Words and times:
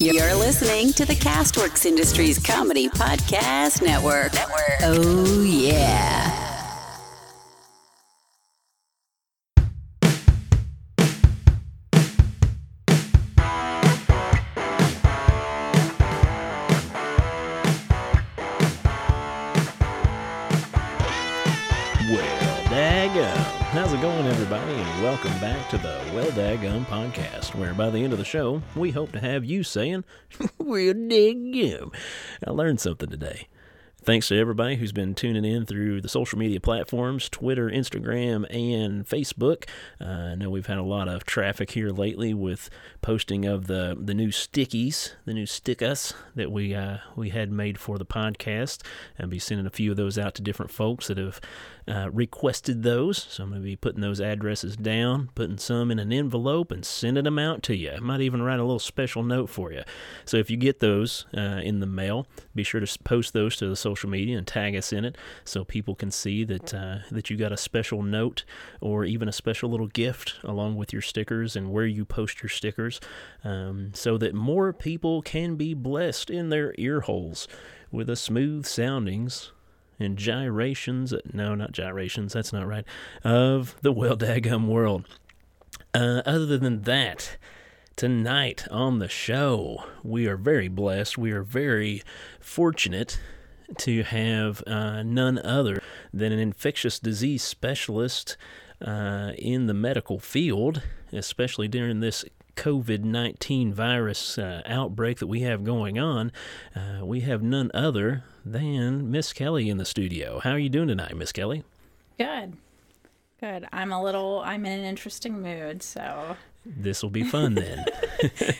You're 0.00 0.36
listening 0.36 0.92
to 0.92 1.04
the 1.04 1.16
Castworks 1.16 1.84
Industries 1.84 2.38
Comedy 2.38 2.88
Podcast 2.88 3.82
Network. 3.82 4.32
Network. 4.32 4.78
Oh, 4.82 5.42
yeah. 5.42 6.37
By 27.78 27.90
the 27.90 28.02
end 28.02 28.12
of 28.12 28.18
the 28.18 28.24
show, 28.24 28.60
we 28.74 28.90
hope 28.90 29.12
to 29.12 29.20
have 29.20 29.44
you 29.44 29.62
saying, 29.62 30.02
We'll 30.58 30.94
dig 30.94 31.54
daggum. 31.54 31.94
I 32.44 32.50
learned 32.50 32.80
something 32.80 33.08
today. 33.08 33.46
Thanks 34.08 34.28
to 34.28 34.38
everybody 34.38 34.76
who's 34.76 34.90
been 34.90 35.14
tuning 35.14 35.44
in 35.44 35.66
through 35.66 36.00
the 36.00 36.08
social 36.08 36.38
media 36.38 36.60
platforms 36.60 37.28
Twitter, 37.28 37.68
Instagram, 37.68 38.46
and 38.48 39.06
Facebook. 39.06 39.68
Uh, 40.00 40.30
I 40.30 40.34
know 40.34 40.48
we've 40.48 40.64
had 40.64 40.78
a 40.78 40.82
lot 40.82 41.08
of 41.08 41.26
traffic 41.26 41.72
here 41.72 41.90
lately 41.90 42.32
with 42.32 42.70
posting 43.02 43.44
of 43.44 43.66
the, 43.66 43.94
the 44.00 44.14
new 44.14 44.28
stickies, 44.28 45.12
the 45.26 45.34
new 45.34 45.44
stickus 45.44 46.14
that 46.34 46.50
we 46.50 46.74
uh, 46.74 47.00
we 47.16 47.28
had 47.28 47.52
made 47.52 47.78
for 47.78 47.98
the 47.98 48.06
podcast. 48.06 48.82
I'll 49.20 49.26
be 49.26 49.38
sending 49.38 49.66
a 49.66 49.70
few 49.70 49.90
of 49.90 49.98
those 49.98 50.16
out 50.16 50.34
to 50.36 50.42
different 50.42 50.72
folks 50.72 51.08
that 51.08 51.18
have 51.18 51.38
uh, 51.86 52.10
requested 52.10 52.82
those. 52.82 53.26
So 53.28 53.42
I'm 53.42 53.50
going 53.50 53.60
to 53.60 53.64
be 53.64 53.76
putting 53.76 54.00
those 54.00 54.20
addresses 54.20 54.74
down, 54.76 55.28
putting 55.34 55.58
some 55.58 55.90
in 55.90 55.98
an 55.98 56.12
envelope, 56.12 56.70
and 56.70 56.84
sending 56.84 57.24
them 57.24 57.38
out 57.38 57.62
to 57.64 57.76
you. 57.76 57.90
I 57.90 58.00
might 58.00 58.20
even 58.22 58.40
write 58.40 58.58
a 58.58 58.64
little 58.64 58.78
special 58.78 59.22
note 59.22 59.50
for 59.50 59.70
you. 59.70 59.82
So 60.24 60.38
if 60.38 60.50
you 60.50 60.56
get 60.56 60.80
those 60.80 61.26
uh, 61.36 61.60
in 61.62 61.80
the 61.80 61.86
mail, 61.86 62.26
be 62.54 62.62
sure 62.62 62.80
to 62.80 62.98
post 63.00 63.34
those 63.34 63.56
to 63.56 63.68
the 63.68 63.76
social 63.76 63.97
media 64.06 64.38
and 64.38 64.46
tag 64.46 64.76
us 64.76 64.92
in 64.92 65.04
it 65.04 65.16
so 65.44 65.64
people 65.64 65.94
can 65.94 66.10
see 66.10 66.44
that 66.44 66.72
uh, 66.72 66.98
that 67.10 67.30
you 67.30 67.36
got 67.36 67.52
a 67.52 67.56
special 67.56 68.02
note 68.02 68.44
or 68.80 69.04
even 69.04 69.28
a 69.28 69.32
special 69.32 69.70
little 69.70 69.88
gift 69.88 70.36
along 70.44 70.76
with 70.76 70.92
your 70.92 71.02
stickers 71.02 71.56
and 71.56 71.72
where 71.72 71.86
you 71.86 72.04
post 72.04 72.42
your 72.42 72.50
stickers, 72.50 73.00
um, 73.44 73.90
so 73.94 74.16
that 74.18 74.34
more 74.34 74.72
people 74.72 75.22
can 75.22 75.56
be 75.56 75.74
blessed 75.74 76.30
in 76.30 76.50
their 76.50 76.74
ear 76.78 77.00
holes 77.00 77.48
with 77.90 78.06
the 78.06 78.16
smooth 78.16 78.66
soundings 78.66 79.52
and 79.98 80.16
gyrations 80.16 81.12
no 81.32 81.54
not 81.54 81.72
gyrations 81.72 82.32
that's 82.32 82.52
not 82.52 82.66
right 82.66 82.84
of 83.24 83.74
the 83.82 83.92
well 83.92 84.16
daggum 84.16 84.68
world. 84.68 85.06
Uh, 85.94 86.22
other 86.26 86.58
than 86.58 86.82
that 86.82 87.36
tonight 87.96 88.64
on 88.70 88.98
the 88.98 89.08
show 89.08 89.84
we 90.04 90.26
are 90.26 90.36
very 90.36 90.68
blessed. 90.68 91.18
We 91.18 91.32
are 91.32 91.42
very 91.42 92.02
fortunate 92.38 93.18
to 93.76 94.02
have 94.02 94.62
uh, 94.66 95.02
none 95.02 95.38
other 95.38 95.82
than 96.12 96.32
an 96.32 96.38
infectious 96.38 96.98
disease 96.98 97.42
specialist 97.42 98.36
uh, 98.80 99.32
in 99.36 99.66
the 99.66 99.74
medical 99.74 100.18
field 100.18 100.82
especially 101.12 101.68
during 101.68 102.00
this 102.00 102.24
COVID 102.56 103.04
19 103.04 103.72
virus 103.72 104.36
uh, 104.36 104.62
outbreak 104.66 105.18
that 105.18 105.26
we 105.26 105.40
have 105.42 105.62
going 105.62 105.98
on, 105.98 106.32
uh, 106.74 107.04
we 107.04 107.20
have 107.20 107.42
none 107.42 107.70
other 107.72 108.24
than 108.44 109.10
Miss 109.10 109.32
Kelli 109.32 109.68
in 109.68 109.78
the 109.78 109.84
studio. 109.84 110.40
How 110.40 110.50
are 110.50 110.58
you 110.58 110.68
doing 110.68 110.88
tonight, 110.88 111.16
Miss 111.16 111.32
Kelli? 111.32 111.62
Good. 112.18 112.56
Good. 113.40 113.66
I'm 113.72 113.92
a 113.92 114.02
little, 114.02 114.42
I'm 114.44 114.66
in 114.66 114.72
an 114.72 114.84
interesting 114.84 115.40
mood. 115.40 115.82
So, 115.84 116.36
This 116.66 117.02
will 117.02 117.10
be 117.10 117.22
fun 117.22 117.54
then. 117.54 117.84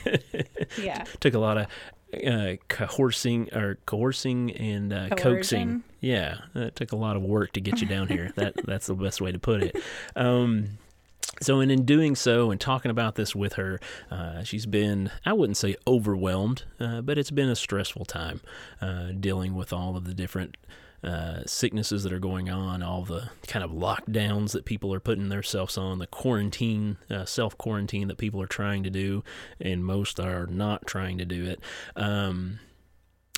yeah. 0.81 1.05
Took 1.21 1.35
a 1.35 1.41
lot 1.41 1.59
of 1.59 1.67
uh, 2.15 2.55
coercing 2.69 3.53
or 3.55 3.79
coercing 3.87 4.53
and 4.53 4.93
uh, 4.93 5.09
coaxing. 5.11 5.83
Yeah, 6.01 6.39
it 6.55 6.77
took 6.77 6.93
a 6.93 6.97
lot 6.97 7.17
of 7.17 7.23
work 7.23 7.53
to 7.53 7.61
get 7.61 7.81
you 7.81 7.87
down 7.87 8.09
here. 8.09 8.33
that 8.37 8.55
that's 8.65 8.87
the 8.87 8.95
best 8.95 9.21
way 9.21 9.33
to 9.33 9.39
put 9.39 9.63
it. 9.63 9.77
Um, 10.17 10.79
so, 11.41 11.61
and 11.61 11.71
in 11.71 11.85
doing 11.85 12.17
so 12.17 12.51
and 12.51 12.61
talking 12.61 12.91
about 12.91 13.15
this 13.15 13.35
with 13.35 13.55
her, 13.55 13.79
uh, 14.11 14.43
she's 14.43 14.67
been, 14.67 15.11
I 15.25 15.33
wouldn't 15.35 15.57
say 15.57 15.77
overwhelmed, 15.87 16.65
uh, 16.81 17.01
but 17.01 17.17
it's 17.17 17.31
been 17.31 17.49
a 17.49 17.57
stressful 17.57 18.07
time 18.07 18.41
uh, 18.81 19.13
dealing 19.19 19.55
with 19.55 19.73
all 19.73 19.97
of 19.97 20.05
the 20.05 20.15
different 20.15 20.57
uh, 21.03 21.43
sicknesses 21.47 22.03
that 22.03 22.13
are 22.13 22.19
going 22.19 22.51
on, 22.51 22.83
all 22.83 23.05
the 23.05 23.31
kind 23.47 23.65
of 23.65 23.71
lockdowns 23.71 24.53
that 24.53 24.65
people 24.65 24.93
are 24.93 25.01
putting 25.01 25.29
themselves 25.29 25.79
on, 25.79 25.99
the 25.99 26.07
quarantine, 26.07 26.97
uh, 27.11 27.25
self 27.25 27.57
quarantine 27.57 28.09
that 28.09 28.19
people 28.19 28.43
are 28.43 28.47
trying 28.47 28.83
to 28.83 28.91
do, 28.91 29.23
and 29.61 29.85
most 29.85 30.19
are 30.19 30.47
not 30.47 30.87
trying 30.87 31.19
to 31.19 31.25
do 31.25 31.45
it. 31.45 31.61
Um, 31.95 32.59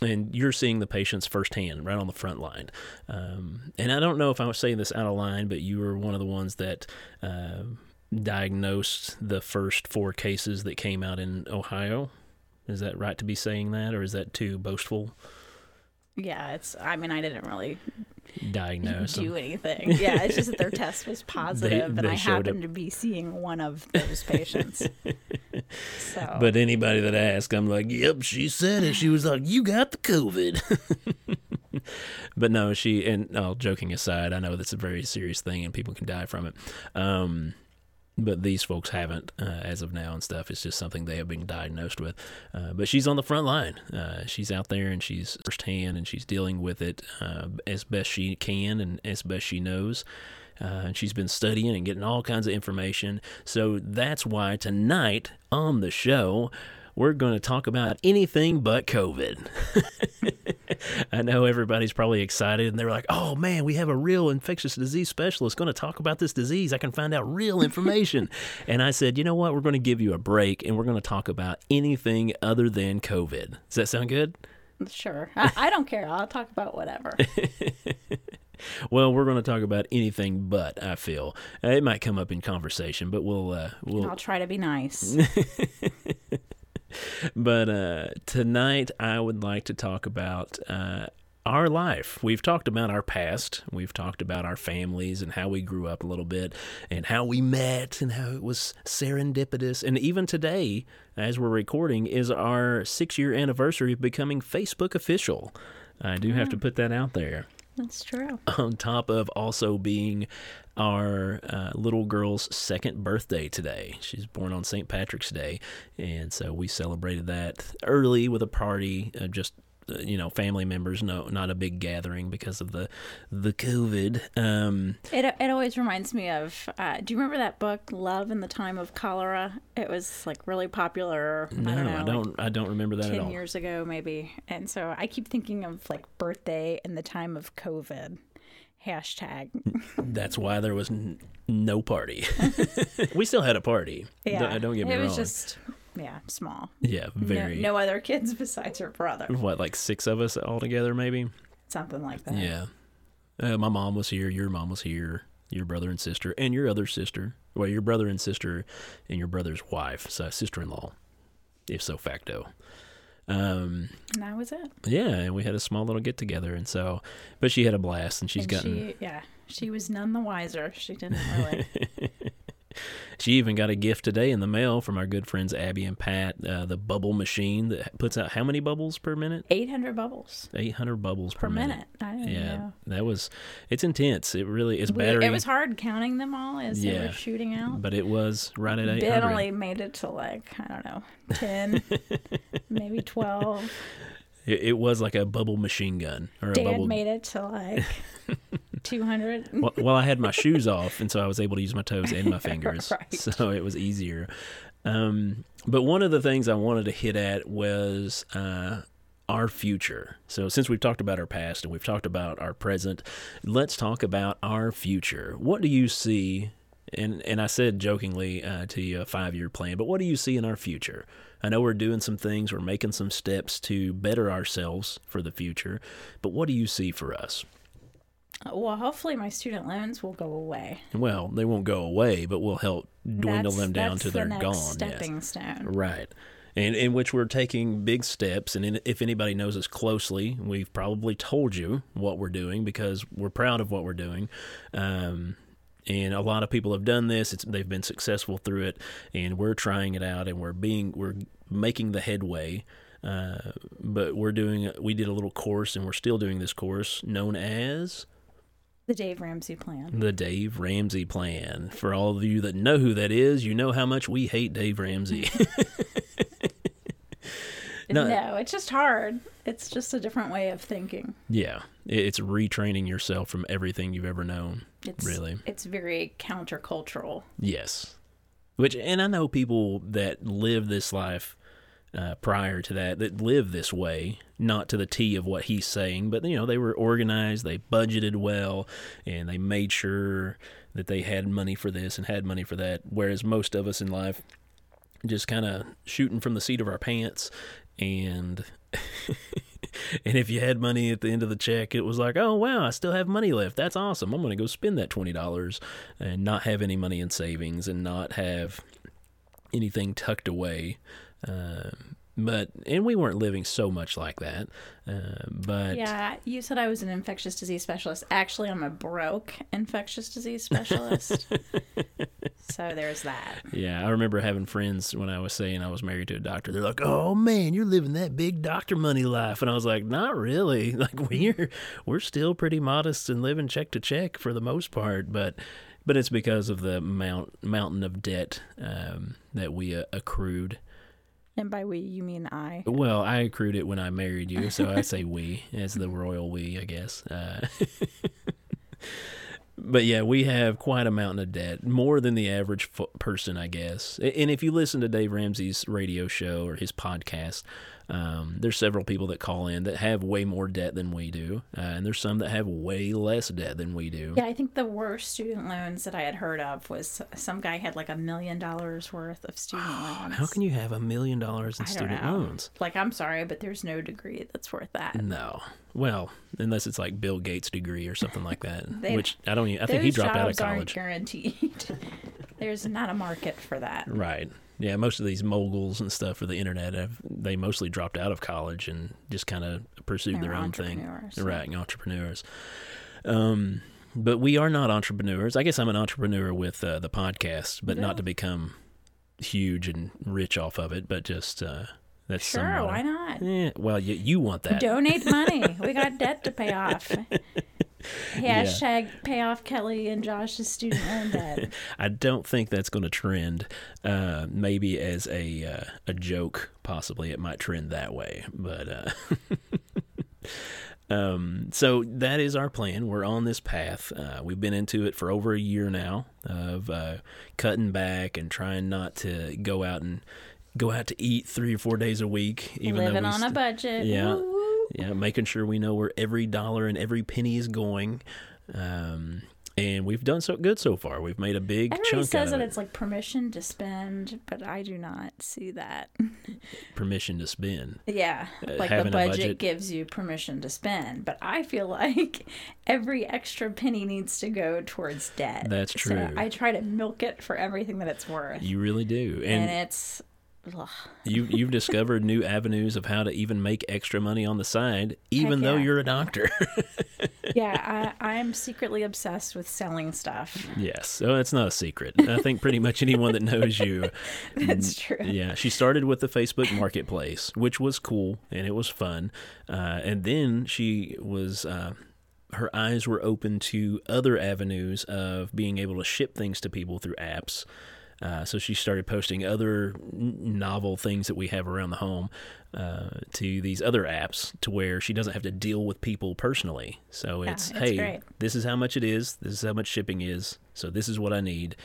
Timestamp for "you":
5.61-5.79, 29.45-29.63, 69.19-69.25, 70.01-70.13, 120.01-120.17, 127.15-127.19, 215.69-215.87, 218.83-219.01, 220.07-220.17, 226.55-226.67, 241.55-241.83, 262.25-262.41, 263.45-263.55, 286.25-286.37, 300.31-300.41, 316.25-316.43, 341.79-342.03, 344.31-344.51, 354.43-354.53, 370.43-370.51, 403.79-403.95, 403.95-404.21, 449.71-449.85, 458.43-458.61, 461.05-461.25, 473.59-473.91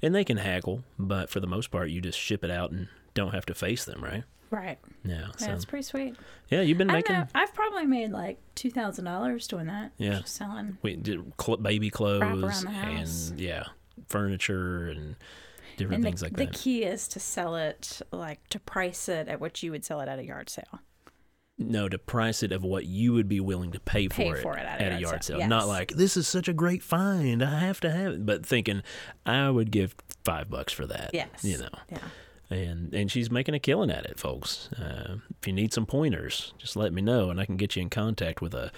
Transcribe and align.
And 0.00 0.14
they 0.14 0.24
can 0.24 0.38
haggle, 0.38 0.82
but 0.98 1.28
for 1.30 1.40
the 1.40 1.46
most 1.46 1.70
part, 1.70 1.90
you 1.90 2.00
just 2.00 2.18
ship 2.18 2.42
it 2.42 2.50
out 2.50 2.70
and 2.70 2.88
don't 3.14 3.34
have 3.34 3.44
to 3.46 3.54
face 3.54 3.84
them, 3.84 4.02
right? 4.02 4.24
Right. 4.50 4.78
Yeah. 5.04 5.26
So 5.36 5.46
Yeah, 5.46 5.54
it's 5.54 5.64
pretty 5.64 5.82
sweet. 5.84 6.14
yeah, 6.48 6.60
you've 6.62 6.76
been 6.78 6.86
making 6.88 7.14
know. 7.16 7.26
I've 7.34 7.54
probably 7.54 7.86
made 7.86 8.10
like 8.10 8.38
two 8.54 8.70
thousand 8.70 9.04
dollars 9.06 9.46
doing 9.46 9.66
that. 9.66 9.92
Yeah. 9.96 10.20
Just 10.20 10.34
selling. 10.36 10.76
we 10.82 10.96
did 10.96 11.20
cl- 11.40 11.56
baby 11.58 11.88
clothes 11.88 12.22
around 12.22 12.40
the 12.64 12.70
house. 12.70 13.30
and 13.30 13.40
yeah, 13.40 13.64
furniture 14.08 14.88
and 14.88 15.16
different 15.76 15.96
And 15.96 16.04
things 16.04 16.20
the, 16.20 16.26
like 16.26 16.36
the 16.36 16.44
that. 16.46 16.54
key 16.54 16.82
is 16.84 17.08
to 17.08 17.20
sell 17.20 17.56
it 17.56 18.00
like 18.12 18.46
to 18.48 18.58
price 18.60 19.08
it 19.08 19.28
at 19.28 19.40
what 19.40 19.62
you 19.62 19.70
would 19.70 19.84
sell 19.84 20.00
it 20.00 20.08
at 20.08 20.18
a 20.18 20.24
yard 20.24 20.48
sale. 20.50 20.80
no, 21.58 21.88
to 21.88 21.98
price 21.98 22.42
it 22.42 22.50
of 22.52 22.64
what 22.64 22.86
you 22.86 23.12
would 23.12 23.28
be 23.28 23.38
willing 23.40 23.70
to 23.72 23.80
pay 23.80 24.08
for, 24.08 24.14
Pay 24.16 24.28
it, 24.30 24.38
for 24.38 24.56
it 24.56 24.64
at 24.66 24.80
at 24.80 24.98
a 24.98 25.00
yard 25.00 25.22
sale, 25.22 25.38
sale. 25.38 25.48
Not 25.48 25.68
like 25.68 25.90
this 25.92 26.16
is 26.16 26.26
such 26.26 26.48
a 26.48 26.52
great 26.52 26.82
find, 26.82 27.42
I 27.42 27.60
have 27.60 27.80
to 27.80 27.90
have 27.90 28.12
it, 28.14 28.26
but 28.26 28.44
thinking 28.44 28.82
I 29.26 29.50
would 29.50 29.70
give 29.70 29.94
five 30.24 30.48
bucks 30.50 30.72
for 30.72 30.86
that. 30.86 31.10
Yes. 31.12 31.44
you 31.44 31.58
know. 31.58 31.68
Yeah. 31.90 31.98
and 32.50 32.92
and 32.94 33.10
she's 33.10 33.30
making 33.30 33.54
a 33.54 33.58
killing 33.60 33.90
at 33.90 34.04
it, 34.06 34.18
folks. 34.18 34.70
Uh, 34.72 35.16
if 35.40 35.46
you 35.46 35.52
need 35.52 35.72
some 35.72 35.86
pointers, 35.86 36.52
just 36.58 36.74
let 36.76 36.92
me 36.92 37.02
know, 37.02 37.30
and 37.30 37.40
I 37.40 37.44
can 37.44 37.56
get 37.56 37.76
you 37.76 37.82
in 37.82 37.90
contact 37.90 38.40
with 38.42 38.54
a 38.54 38.70